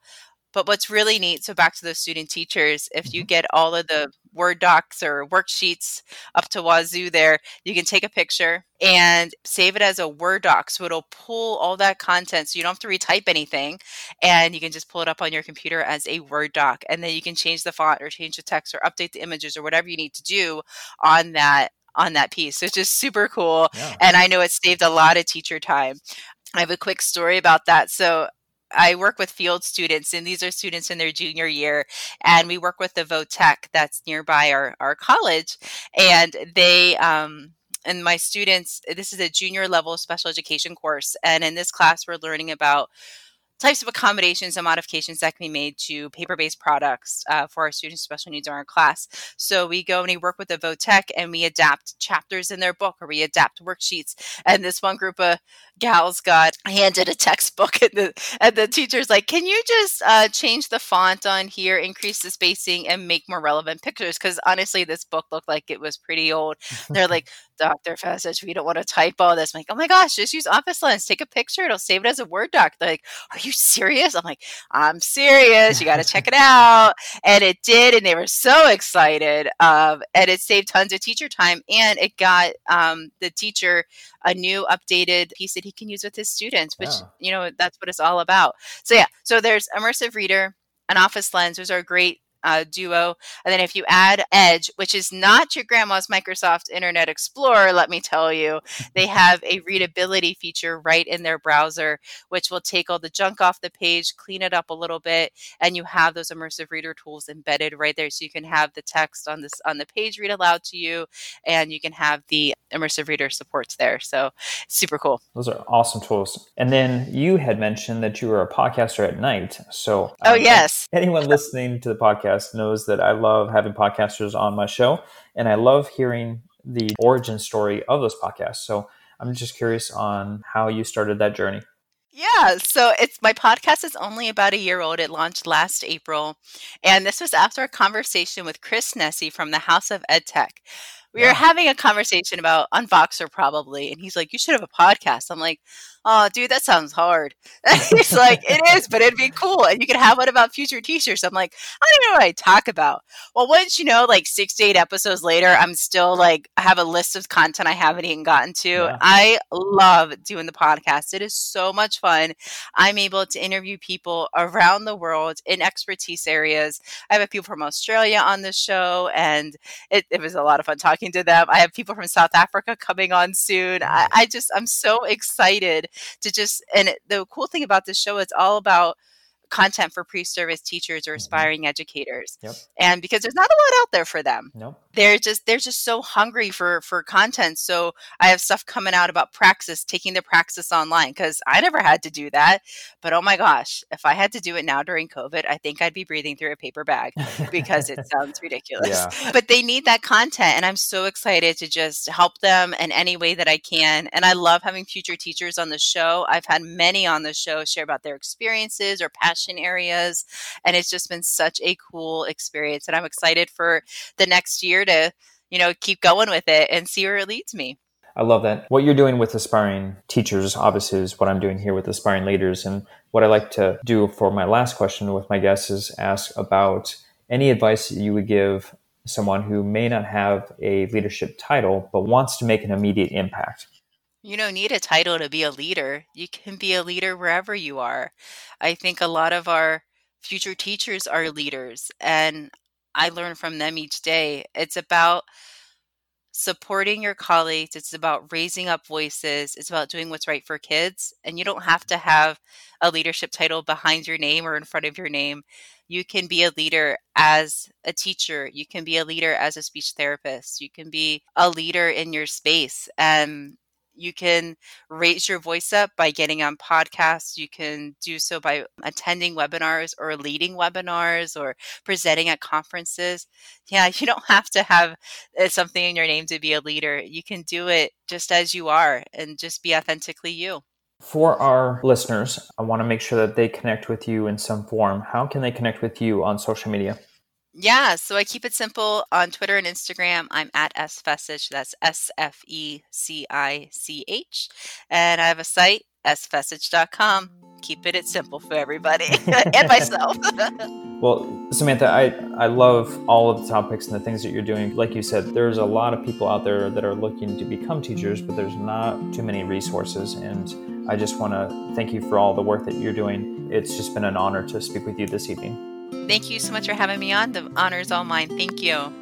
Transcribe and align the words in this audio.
But 0.53 0.67
what's 0.67 0.89
really 0.89 1.17
neat, 1.19 1.43
so 1.45 1.53
back 1.53 1.75
to 1.75 1.85
those 1.85 1.99
student 1.99 2.29
teachers, 2.29 2.89
if 2.93 3.13
you 3.13 3.23
Mhm. 3.23 3.27
get 3.27 3.45
all 3.53 3.73
of 3.75 3.87
the 3.87 4.11
Word 4.33 4.59
docs 4.59 5.03
or 5.03 5.25
worksheets 5.27 6.01
up 6.35 6.49
to 6.49 6.61
wazoo 6.61 7.09
there, 7.09 7.39
you 7.63 7.73
can 7.73 7.85
take 7.85 8.03
a 8.03 8.09
picture 8.09 8.65
and 8.81 9.33
save 9.43 9.75
it 9.75 9.81
as 9.81 9.99
a 9.99 10.07
Word 10.07 10.43
doc. 10.43 10.69
So 10.69 10.85
it'll 10.85 11.07
pull 11.11 11.57
all 11.57 11.77
that 11.77 11.99
content 11.99 12.49
so 12.49 12.57
you 12.57 12.63
don't 12.63 12.71
have 12.71 12.79
to 12.79 12.87
retype 12.87 13.27
anything 13.27 13.79
and 14.21 14.53
you 14.53 14.59
can 14.59 14.71
just 14.71 14.89
pull 14.89 15.01
it 15.01 15.07
up 15.07 15.21
on 15.21 15.33
your 15.33 15.43
computer 15.43 15.81
as 15.81 16.07
a 16.07 16.19
Word 16.21 16.53
doc. 16.53 16.83
And 16.89 17.03
then 17.03 17.13
you 17.13 17.21
can 17.21 17.35
change 17.35 17.63
the 17.63 17.71
font 17.71 18.01
or 18.01 18.09
change 18.09 18.37
the 18.37 18.43
text 18.43 18.73
or 18.73 18.79
update 18.85 19.11
the 19.11 19.21
images 19.21 19.57
or 19.57 19.63
whatever 19.63 19.89
you 19.89 19.97
need 19.97 20.13
to 20.13 20.23
do 20.23 20.61
on 21.03 21.33
that 21.33 21.69
on 21.95 22.13
that 22.13 22.31
piece. 22.31 22.57
So 22.57 22.65
it's 22.65 22.75
just 22.75 22.97
super 22.97 23.27
cool. 23.27 23.67
Yeah. 23.73 23.95
And 23.99 24.15
I 24.15 24.27
know 24.27 24.41
it 24.41 24.51
saved 24.51 24.81
a 24.81 24.89
lot 24.89 25.17
of 25.17 25.25
teacher 25.25 25.59
time. 25.59 25.97
I 26.53 26.59
have 26.61 26.71
a 26.71 26.77
quick 26.77 27.01
story 27.01 27.37
about 27.37 27.65
that. 27.65 27.89
So 27.89 28.27
I 28.75 28.95
work 28.95 29.19
with 29.19 29.29
field 29.29 29.63
students, 29.63 30.13
and 30.13 30.25
these 30.25 30.43
are 30.43 30.51
students 30.51 30.89
in 30.89 30.97
their 30.97 31.11
junior 31.11 31.47
year, 31.47 31.85
and 32.23 32.47
we 32.47 32.57
work 32.57 32.79
with 32.79 32.93
the 32.93 33.03
Votech 33.03 33.67
that's 33.73 34.01
nearby 34.07 34.51
our, 34.51 34.75
our 34.79 34.95
college, 34.95 35.57
and 35.97 36.35
they 36.55 36.97
um, 36.97 37.53
and 37.85 38.03
my 38.03 38.17
students. 38.17 38.81
This 38.95 39.13
is 39.13 39.19
a 39.19 39.29
junior 39.29 39.67
level 39.67 39.97
special 39.97 40.29
education 40.29 40.75
course, 40.75 41.15
and 41.23 41.43
in 41.43 41.55
this 41.55 41.71
class, 41.71 42.07
we're 42.07 42.17
learning 42.21 42.51
about 42.51 42.89
types 43.61 43.81
of 43.81 43.87
accommodations 43.87 44.57
and 44.57 44.63
modifications 44.63 45.19
that 45.19 45.35
can 45.35 45.45
be 45.45 45.49
made 45.49 45.77
to 45.77 46.09
paper-based 46.09 46.59
products 46.59 47.23
uh, 47.29 47.47
for 47.47 47.63
our 47.63 47.71
students 47.71 48.01
with 48.01 48.03
special 48.03 48.31
needs 48.31 48.47
in 48.47 48.53
our 48.53 48.65
class. 48.65 49.07
So 49.37 49.67
we 49.67 49.83
go 49.83 49.99
and 49.99 50.09
we 50.09 50.17
work 50.17 50.37
with 50.39 50.47
the 50.47 50.57
Votech 50.57 51.11
and 51.15 51.31
we 51.31 51.45
adapt 51.45 51.99
chapters 51.99 52.51
in 52.51 52.59
their 52.59 52.73
book 52.73 52.95
or 53.01 53.07
we 53.07 53.21
adapt 53.21 53.63
worksheets. 53.63 54.15
And 54.45 54.63
this 54.63 54.81
one 54.81 54.97
group 54.97 55.19
of 55.19 55.37
gals 55.79 56.21
got 56.21 56.57
handed 56.65 57.09
a 57.09 57.15
textbook 57.15 57.81
and 57.81 57.91
the 57.93 58.13
and 58.39 58.55
the 58.55 58.67
teacher's 58.67 59.09
like, 59.09 59.27
"Can 59.27 59.45
you 59.45 59.61
just 59.67 60.01
uh, 60.05 60.27
change 60.29 60.69
the 60.69 60.79
font 60.79 61.25
on 61.25 61.47
here, 61.47 61.77
increase 61.77 62.21
the 62.21 62.31
spacing, 62.31 62.87
and 62.87 63.07
make 63.07 63.23
more 63.27 63.41
relevant 63.41 63.81
pictures?" 63.81 64.17
Because 64.17 64.39
honestly, 64.45 64.83
this 64.83 65.03
book 65.03 65.25
looked 65.31 65.47
like 65.47 65.65
it 65.69 65.79
was 65.79 65.97
pretty 65.97 66.31
old. 66.31 66.55
They're 66.89 67.07
like, 67.09 67.29
Dr. 67.61 67.95
Fecich, 67.95 68.43
we 68.43 68.53
don't 68.53 68.65
want 68.65 68.79
to 68.79 68.83
type 68.83 69.15
all 69.19 69.35
this. 69.35 69.53
I'm 69.53 69.59
like, 69.59 69.67
oh 69.69 69.75
my 69.75 69.85
gosh, 69.85 70.15
just 70.15 70.33
use 70.33 70.47
Office 70.47 70.81
Lens. 70.81 71.05
Take 71.05 71.21
a 71.21 71.27
picture. 71.27 71.61
It'll 71.61 71.77
save 71.77 72.03
it 72.03 72.07
as 72.07 72.17
a 72.17 72.25
Word 72.25 72.49
doc. 72.51 72.73
They're 72.79 72.89
like, 72.89 73.05
are 73.31 73.37
you 73.39 73.51
serious? 73.51 74.15
I'm 74.15 74.23
like, 74.25 74.41
I'm 74.71 74.99
serious. 74.99 75.79
You 75.79 75.85
got 75.85 75.97
to 75.97 76.03
check 76.03 76.27
it 76.27 76.33
out. 76.33 76.93
And 77.23 77.43
it 77.43 77.61
did. 77.61 77.93
And 77.93 78.03
they 78.03 78.15
were 78.15 78.25
so 78.25 78.67
excited. 78.67 79.47
Um, 79.59 80.01
and 80.15 80.27
it 80.27 80.41
saved 80.41 80.69
tons 80.69 80.91
of 80.91 81.01
teacher 81.01 81.29
time. 81.29 81.61
And 81.69 81.99
it 81.99 82.17
got 82.17 82.53
um, 82.67 83.11
the 83.21 83.29
teacher 83.29 83.85
a 84.25 84.33
new 84.33 84.65
updated 84.71 85.31
piece 85.33 85.53
that 85.53 85.63
he 85.63 85.71
can 85.71 85.87
use 85.87 86.03
with 86.03 86.15
his 86.15 86.29
students, 86.29 86.79
which, 86.79 86.89
yeah. 86.89 87.07
you 87.19 87.31
know, 87.31 87.51
that's 87.59 87.77
what 87.79 87.89
it's 87.89 87.99
all 87.99 88.21
about. 88.21 88.55
So, 88.83 88.95
yeah. 88.95 89.05
So 89.23 89.39
there's 89.39 89.69
Immersive 89.77 90.15
Reader, 90.15 90.55
an 90.89 90.97
Office 90.97 91.31
Lens. 91.31 91.57
Those 91.57 91.69
are 91.69 91.83
great 91.83 92.21
uh, 92.43 92.65
Duo. 92.69 93.15
And 93.45 93.51
then 93.51 93.59
if 93.59 93.75
you 93.75 93.83
add 93.87 94.23
Edge, 94.31 94.71
which 94.75 94.95
is 94.95 95.11
not 95.11 95.55
your 95.55 95.65
grandma's 95.65 96.07
Microsoft 96.07 96.69
Internet 96.69 97.09
Explorer, 97.09 97.73
let 97.73 97.89
me 97.89 98.01
tell 98.01 98.31
you, 98.31 98.59
they 98.93 99.05
have 99.21 99.43
a 99.43 99.59
readability 99.61 100.33
feature 100.33 100.79
right 100.79 101.05
in 101.05 101.23
their 101.23 101.39
browser, 101.39 101.99
which 102.29 102.49
will 102.49 102.61
take 102.61 102.89
all 102.89 102.99
the 102.99 103.09
junk 103.09 103.41
off 103.41 103.61
the 103.61 103.69
page, 103.69 104.15
clean 104.15 104.41
it 104.41 104.53
up 104.53 104.69
a 104.69 104.75
little 104.75 104.99
bit, 104.99 105.31
and 105.59 105.75
you 105.75 105.83
have 105.83 106.13
those 106.13 106.29
immersive 106.29 106.71
reader 106.71 106.93
tools 106.93 107.29
embedded 107.29 107.73
right 107.77 107.95
there. 107.95 108.09
So 108.09 108.23
you 108.23 108.31
can 108.31 108.43
have 108.43 108.73
the 108.73 108.81
text 108.81 109.27
on 109.27 109.41
this 109.41 109.53
on 109.65 109.77
the 109.77 109.85
page 109.85 110.19
read 110.19 110.31
aloud 110.31 110.63
to 110.65 110.77
you, 110.77 111.05
and 111.45 111.71
you 111.71 111.79
can 111.79 111.93
have 111.93 112.23
the 112.27 112.53
immersive 112.73 113.07
reader 113.07 113.29
supports 113.29 113.75
there. 113.75 113.99
So 113.99 114.31
super 114.67 114.97
cool. 114.97 115.21
Those 115.35 115.47
are 115.47 115.63
awesome 115.67 116.01
tools. 116.01 116.49
And 116.57 116.71
then 116.71 117.13
you 117.13 117.37
had 117.37 117.59
mentioned 117.59 118.03
that 118.03 118.21
you 118.21 118.29
were 118.29 118.41
a 118.41 118.47
podcaster 118.47 119.07
at 119.07 119.19
night. 119.19 119.59
So 119.71 120.15
oh 120.23 120.33
um, 120.33 120.41
yes, 120.41 120.87
anyone 120.93 121.25
listening 121.25 121.81
to 121.81 121.89
the 121.89 121.95
podcast 121.95 122.30
podcast 122.31 122.55
knows 122.55 122.85
that 122.85 122.99
I 122.99 123.11
love 123.11 123.51
having 123.51 123.73
podcasters 123.73 124.35
on 124.35 124.55
my 124.55 124.65
show 124.65 125.03
and 125.35 125.47
I 125.47 125.55
love 125.55 125.89
hearing 125.89 126.41
the 126.63 126.91
origin 126.99 127.39
story 127.39 127.83
of 127.85 128.01
those 128.01 128.15
podcasts. 128.15 128.57
So 128.57 128.89
I'm 129.19 129.33
just 129.33 129.57
curious 129.57 129.91
on 129.91 130.43
how 130.53 130.67
you 130.67 130.83
started 130.83 131.19
that 131.19 131.35
journey. 131.35 131.61
Yeah, 132.13 132.57
so 132.57 132.91
it's 132.99 133.21
my 133.21 133.31
podcast 133.31 133.85
is 133.85 133.95
only 133.95 134.27
about 134.27 134.53
a 134.53 134.57
year 134.57 134.81
old. 134.81 134.99
It 134.99 135.09
launched 135.09 135.47
last 135.47 135.85
April, 135.85 136.35
and 136.83 137.05
this 137.05 137.21
was 137.21 137.33
after 137.33 137.63
a 137.63 137.69
conversation 137.69 138.43
with 138.43 138.59
Chris 138.59 138.95
Nesi 138.95 139.31
from 139.31 139.51
the 139.51 139.59
House 139.59 139.89
of 139.91 140.03
EdTech 140.11 140.49
we 141.13 141.21
were 141.23 141.33
having 141.33 141.67
a 141.67 141.75
conversation 141.75 142.39
about 142.39 142.67
on 142.71 142.87
Voxer 142.87 143.29
probably, 143.29 143.91
and 143.91 143.99
he's 143.99 144.15
like, 144.15 144.31
"You 144.31 144.39
should 144.39 144.53
have 144.53 144.63
a 144.63 144.67
podcast." 144.67 145.25
I'm 145.29 145.39
like, 145.39 145.59
"Oh, 146.05 146.29
dude, 146.33 146.51
that 146.51 146.63
sounds 146.63 146.91
hard." 146.93 147.35
he's 147.89 148.13
like, 148.13 148.41
"It 148.43 148.61
is, 148.77 148.87
but 148.87 149.01
it'd 149.01 149.17
be 149.17 149.29
cool, 149.29 149.65
and 149.65 149.81
you 149.81 149.87
could 149.87 149.95
have 149.95 150.17
one 150.17 150.29
about 150.29 150.53
future 150.53 150.81
teachers." 150.81 151.23
I'm 151.23 151.33
like, 151.33 151.53
"I 151.81 151.85
don't 151.85 152.03
even 152.03 152.13
know 152.13 152.17
what 152.17 152.27
I 152.27 152.31
talk 152.31 152.67
about." 152.67 153.03
Well, 153.35 153.47
once 153.47 153.77
you 153.79 153.85
know, 153.85 154.05
like 154.07 154.27
six 154.27 154.53
to 154.55 154.63
eight 154.63 154.75
episodes 154.75 155.23
later, 155.23 155.47
I'm 155.47 155.75
still 155.75 156.15
like, 156.15 156.49
I 156.57 156.61
have 156.61 156.79
a 156.79 156.83
list 156.83 157.15
of 157.15 157.29
content 157.29 157.67
I 157.67 157.73
haven't 157.73 158.05
even 158.05 158.23
gotten 158.23 158.53
to. 158.53 158.69
Yeah. 158.69 158.97
I 159.01 159.39
love 159.51 160.23
doing 160.23 160.45
the 160.45 160.51
podcast. 160.51 161.13
It 161.13 161.21
is 161.21 161.33
so 161.33 161.73
much 161.73 161.99
fun. 161.99 162.33
I'm 162.75 162.97
able 162.97 163.25
to 163.25 163.43
interview 163.43 163.77
people 163.77 164.29
around 164.37 164.85
the 164.85 164.95
world 164.95 165.39
in 165.45 165.61
expertise 165.61 166.27
areas. 166.27 166.79
I 167.09 167.15
have 167.15 167.29
people 167.29 167.43
from 167.43 167.63
Australia 167.63 168.19
on 168.23 168.41
the 168.41 168.53
show, 168.53 169.09
and 169.15 169.55
it, 169.89 170.05
it 170.09 170.21
was 170.21 170.35
a 170.35 170.43
lot 170.43 170.59
of 170.59 170.65
fun 170.65 170.77
talking 170.77 170.91
talking 170.91 171.11
to 171.13 171.23
them. 171.23 171.47
I 171.49 171.59
have 171.59 171.73
people 171.73 171.95
from 171.95 172.07
South 172.07 172.31
Africa 172.33 172.75
coming 172.75 173.11
on 173.11 173.33
soon. 173.33 173.83
I, 173.83 174.07
I 174.13 174.25
just, 174.25 174.51
I'm 174.55 174.67
so 174.67 175.03
excited 175.03 175.87
to 176.21 176.31
just, 176.31 176.63
and 176.75 176.89
it, 176.89 176.99
the 177.07 177.25
cool 177.27 177.47
thing 177.47 177.63
about 177.63 177.85
this 177.85 177.99
show, 177.99 178.17
it's 178.17 178.33
all 178.37 178.57
about 178.57 178.97
content 179.51 179.93
for 179.93 180.03
pre-service 180.03 180.61
teachers 180.61 181.07
or 181.07 181.11
mm-hmm. 181.11 181.17
aspiring 181.17 181.59
mm-hmm. 181.61 181.67
educators 181.67 182.37
yep. 182.41 182.55
and 182.79 183.01
because 183.01 183.21
there's 183.21 183.35
not 183.35 183.49
a 183.49 183.53
lot 183.53 183.81
out 183.81 183.91
there 183.91 184.05
for 184.05 184.23
them 184.23 184.49
nope. 184.55 184.81
They're 184.93 185.17
just 185.17 185.45
they're 185.45 185.57
just 185.57 185.83
so 185.83 186.01
hungry 186.01 186.49
for 186.49 186.81
for 186.81 187.03
content 187.03 187.57
so 187.57 187.91
i 188.19 188.27
have 188.27 188.39
stuff 188.39 188.65
coming 188.65 188.93
out 188.93 189.09
about 189.09 189.33
praxis 189.33 189.83
taking 189.83 190.13
the 190.13 190.21
praxis 190.21 190.71
online 190.71 191.09
because 191.09 191.41
i 191.47 191.59
never 191.59 191.79
had 191.79 192.01
to 192.01 192.09
do 192.09 192.29
that 192.29 192.59
but 193.01 193.13
oh 193.13 193.21
my 193.21 193.35
gosh 193.35 193.83
if 193.91 194.05
i 194.05 194.13
had 194.13 194.31
to 194.31 194.39
do 194.39 194.55
it 194.55 194.65
now 194.65 194.81
during 194.81 195.07
covid 195.07 195.45
i 195.47 195.57
think 195.57 195.81
i'd 195.81 195.93
be 195.93 196.03
breathing 196.03 196.35
through 196.35 196.51
a 196.51 196.57
paper 196.57 196.83
bag 196.83 197.13
because 197.51 197.89
it 197.89 197.99
sounds 198.11 198.39
ridiculous 198.41 199.05
yeah. 199.21 199.31
but 199.31 199.47
they 199.47 199.61
need 199.61 199.85
that 199.85 200.01
content 200.01 200.55
and 200.55 200.65
i'm 200.65 200.75
so 200.75 201.05
excited 201.05 201.57
to 201.57 201.67
just 201.67 202.09
help 202.09 202.39
them 202.39 202.73
in 202.79 202.91
any 202.91 203.17
way 203.17 203.33
that 203.33 203.47
i 203.47 203.57
can 203.57 204.07
and 204.07 204.25
i 204.25 204.33
love 204.33 204.61
having 204.63 204.85
future 204.85 205.15
teachers 205.15 205.57
on 205.57 205.69
the 205.69 205.79
show 205.79 206.25
i've 206.29 206.45
had 206.45 206.61
many 206.61 207.05
on 207.05 207.23
the 207.23 207.33
show 207.33 207.65
share 207.65 207.83
about 207.83 208.03
their 208.03 208.15
experiences 208.15 209.01
or 209.01 209.09
passion 209.09 209.31
passion 209.31 209.57
areas. 209.57 210.25
And 210.65 210.75
it's 210.75 210.89
just 210.89 211.09
been 211.09 211.23
such 211.23 211.59
a 211.63 211.75
cool 211.75 212.25
experience. 212.25 212.87
And 212.87 212.95
I'm 212.95 213.05
excited 213.05 213.49
for 213.49 213.83
the 214.17 214.25
next 214.25 214.63
year 214.63 214.80
to, 214.85 215.11
you 215.49 215.59
know, 215.59 215.73
keep 215.79 216.01
going 216.01 216.29
with 216.29 216.47
it 216.47 216.69
and 216.71 216.87
see 216.87 217.05
where 217.05 217.17
it 217.17 217.27
leads 217.27 217.53
me. 217.53 217.77
I 218.15 218.23
love 218.23 218.43
that. 218.43 218.65
What 218.69 218.83
you're 218.83 218.93
doing 218.93 219.17
with 219.17 219.33
aspiring 219.35 219.95
teachers, 220.07 220.55
obviously, 220.55 220.99
is 220.99 221.19
what 221.19 221.29
I'm 221.29 221.39
doing 221.39 221.59
here 221.59 221.73
with 221.73 221.87
aspiring 221.87 222.25
leaders. 222.25 222.65
And 222.65 222.85
what 223.11 223.23
I 223.23 223.27
like 223.27 223.51
to 223.51 223.79
do 223.85 224.07
for 224.09 224.31
my 224.31 224.45
last 224.45 224.75
question 224.75 225.13
with 225.13 225.29
my 225.29 225.39
guests 225.39 225.69
is 225.69 225.95
ask 225.97 226.35
about 226.37 226.97
any 227.29 227.49
advice 227.49 227.87
that 227.89 227.99
you 227.99 228.13
would 228.13 228.27
give 228.27 228.75
someone 229.05 229.43
who 229.43 229.63
may 229.63 229.87
not 229.87 230.05
have 230.05 230.51
a 230.61 230.85
leadership 230.87 231.35
title 231.39 231.89
but 231.91 232.01
wants 232.01 232.37
to 232.37 232.45
make 232.45 232.63
an 232.63 232.71
immediate 232.71 233.11
impact. 233.11 233.67
You 234.23 234.37
don't 234.37 234.53
need 234.53 234.71
a 234.71 234.79
title 234.79 235.17
to 235.17 235.29
be 235.29 235.41
a 235.41 235.49
leader. 235.49 236.05
You 236.13 236.27
can 236.27 236.55
be 236.55 236.75
a 236.75 236.83
leader 236.83 237.17
wherever 237.17 237.55
you 237.55 237.79
are. 237.79 238.11
I 238.59 238.75
think 238.75 239.01
a 239.01 239.07
lot 239.07 239.33
of 239.33 239.47
our 239.47 239.83
future 240.21 240.53
teachers 240.53 241.07
are 241.07 241.31
leaders, 241.31 241.89
and 241.99 242.51
I 242.95 243.09
learn 243.09 243.35
from 243.35 243.57
them 243.57 243.77
each 243.77 244.01
day. 244.01 244.45
It's 244.55 244.77
about 244.77 245.23
supporting 246.33 247.03
your 247.03 247.13
colleagues, 247.13 247.75
it's 247.75 247.93
about 247.93 248.31
raising 248.31 248.69
up 248.69 248.87
voices, 248.87 249.55
it's 249.55 249.69
about 249.69 249.89
doing 249.89 250.09
what's 250.09 250.27
right 250.27 250.45
for 250.45 250.57
kids. 250.57 251.13
And 251.23 251.37
you 251.37 251.43
don't 251.45 251.63
have 251.63 251.85
to 251.87 251.97
have 251.97 252.39
a 252.81 252.89
leadership 252.89 253.31
title 253.31 253.61
behind 253.63 254.07
your 254.07 254.17
name 254.17 254.45
or 254.45 254.55
in 254.55 254.63
front 254.63 254.85
of 254.85 254.97
your 254.97 255.09
name. 255.09 255.43
You 255.87 256.05
can 256.05 256.27
be 256.27 256.43
a 256.43 256.51
leader 256.55 256.97
as 257.15 257.69
a 257.83 257.91
teacher, 257.91 258.49
you 258.51 258.65
can 258.65 258.83
be 258.85 258.97
a 258.97 259.05
leader 259.05 259.33
as 259.33 259.57
a 259.57 259.61
speech 259.61 259.93
therapist, 259.97 260.61
you 260.61 260.69
can 260.69 260.89
be 260.89 261.21
a 261.35 261.49
leader 261.49 261.89
in 261.89 262.13
your 262.13 262.25
space. 262.27 262.87
And 262.97 263.57
you 263.95 264.13
can 264.13 264.55
raise 264.89 265.27
your 265.27 265.39
voice 265.39 265.73
up 265.73 265.91
by 265.97 266.11
getting 266.11 266.41
on 266.41 266.57
podcasts. 266.57 267.37
You 267.37 267.49
can 267.49 267.95
do 268.01 268.19
so 268.19 268.39
by 268.39 268.65
attending 268.83 269.35
webinars 269.35 269.93
or 269.97 270.15
leading 270.15 270.55
webinars 270.55 271.39
or 271.39 271.55
presenting 271.83 272.29
at 272.29 272.39
conferences. 272.39 273.27
Yeah, 273.69 273.87
you 273.95 274.07
don't 274.07 274.23
have 274.27 274.49
to 274.51 274.63
have 274.63 274.95
uh, 275.39 275.47
something 275.49 275.83
in 275.83 275.95
your 275.95 276.07
name 276.07 276.25
to 276.27 276.39
be 276.39 276.53
a 276.53 276.61
leader. 276.61 276.99
You 276.99 277.23
can 277.23 277.43
do 277.43 277.67
it 277.67 277.91
just 278.07 278.31
as 278.31 278.53
you 278.53 278.69
are 278.69 279.03
and 279.13 279.37
just 279.37 279.63
be 279.63 279.75
authentically 279.75 280.31
you. 280.31 280.61
For 281.01 281.35
our 281.41 281.79
listeners, 281.83 282.51
I 282.59 282.61
want 282.61 282.81
to 282.81 282.85
make 282.85 283.01
sure 283.01 283.25
that 283.25 283.35
they 283.35 283.49
connect 283.49 283.89
with 283.89 284.07
you 284.07 284.27
in 284.27 284.37
some 284.37 284.65
form. 284.65 285.01
How 285.01 285.25
can 285.25 285.41
they 285.41 285.51
connect 285.51 285.81
with 285.81 285.99
you 285.99 286.23
on 286.23 286.37
social 286.37 286.71
media? 286.71 286.99
Yeah, 287.53 287.95
so 287.95 288.15
I 288.15 288.23
keep 288.23 288.45
it 288.45 288.53
simple 288.53 289.03
on 289.11 289.29
Twitter 289.29 289.57
and 289.57 289.67
Instagram. 289.67 290.27
I'm 290.31 290.49
at 290.53 290.73
sfecich. 290.75 291.49
That's 291.49 291.75
S 291.81 292.09
F 292.17 292.41
E 292.47 292.81
C 292.91 293.25
I 293.29 293.67
C 293.71 294.05
H. 294.07 294.47
And 294.89 295.19
I 295.19 295.27
have 295.27 295.39
a 295.39 295.43
site, 295.57 295.83
sfecich.com. 296.05 297.29
Keeping 297.61 297.93
it 297.93 298.07
simple 298.07 298.39
for 298.39 298.55
everybody 298.55 299.05
and 299.53 299.67
myself. 299.67 300.17
well, 300.99 301.47
Samantha, 301.51 301.87
I, 301.87 302.05
I 302.43 302.47
love 302.47 302.97
all 303.07 303.29
of 303.29 303.43
the 303.43 303.47
topics 303.47 303.85
and 303.85 303.95
the 303.95 303.99
things 303.99 304.23
that 304.23 304.31
you're 304.31 304.41
doing. 304.41 304.75
Like 304.75 304.95
you 304.95 305.03
said, 305.03 305.35
there's 305.35 305.59
a 305.59 305.65
lot 305.65 305.93
of 305.93 306.03
people 306.03 306.27
out 306.27 306.43
there 306.43 306.71
that 306.71 306.83
are 306.83 306.95
looking 306.95 307.37
to 307.37 307.45
become 307.45 307.81
teachers, 307.81 308.19
but 308.19 308.35
mm-hmm. 308.35 308.35
there's 308.37 308.55
not 308.55 309.13
too 309.13 309.21
many 309.21 309.43
resources. 309.43 310.15
And 310.15 310.89
I 310.89 310.95
just 310.95 311.19
want 311.19 311.33
to 311.33 311.75
thank 311.75 311.93
you 311.93 312.01
for 312.01 312.17
all 312.17 312.33
the 312.33 312.41
work 312.41 312.65
that 312.65 312.75
you're 312.75 312.93
doing. 312.93 313.49
It's 313.51 313.75
just 313.77 313.93
been 313.93 314.05
an 314.05 314.17
honor 314.17 314.47
to 314.47 314.59
speak 314.59 314.85
with 314.87 314.97
you 314.97 315.05
this 315.05 315.29
evening. 315.29 315.70
Thank 315.91 316.29
you 316.29 316.39
so 316.39 316.51
much 316.51 316.67
for 316.67 316.73
having 316.73 316.99
me 316.99 317.11
on. 317.11 317.31
The 317.31 317.51
honor 317.55 317.79
is 317.79 317.91
all 317.91 318.03
mine. 318.03 318.29
Thank 318.29 318.61
you. 318.61 319.00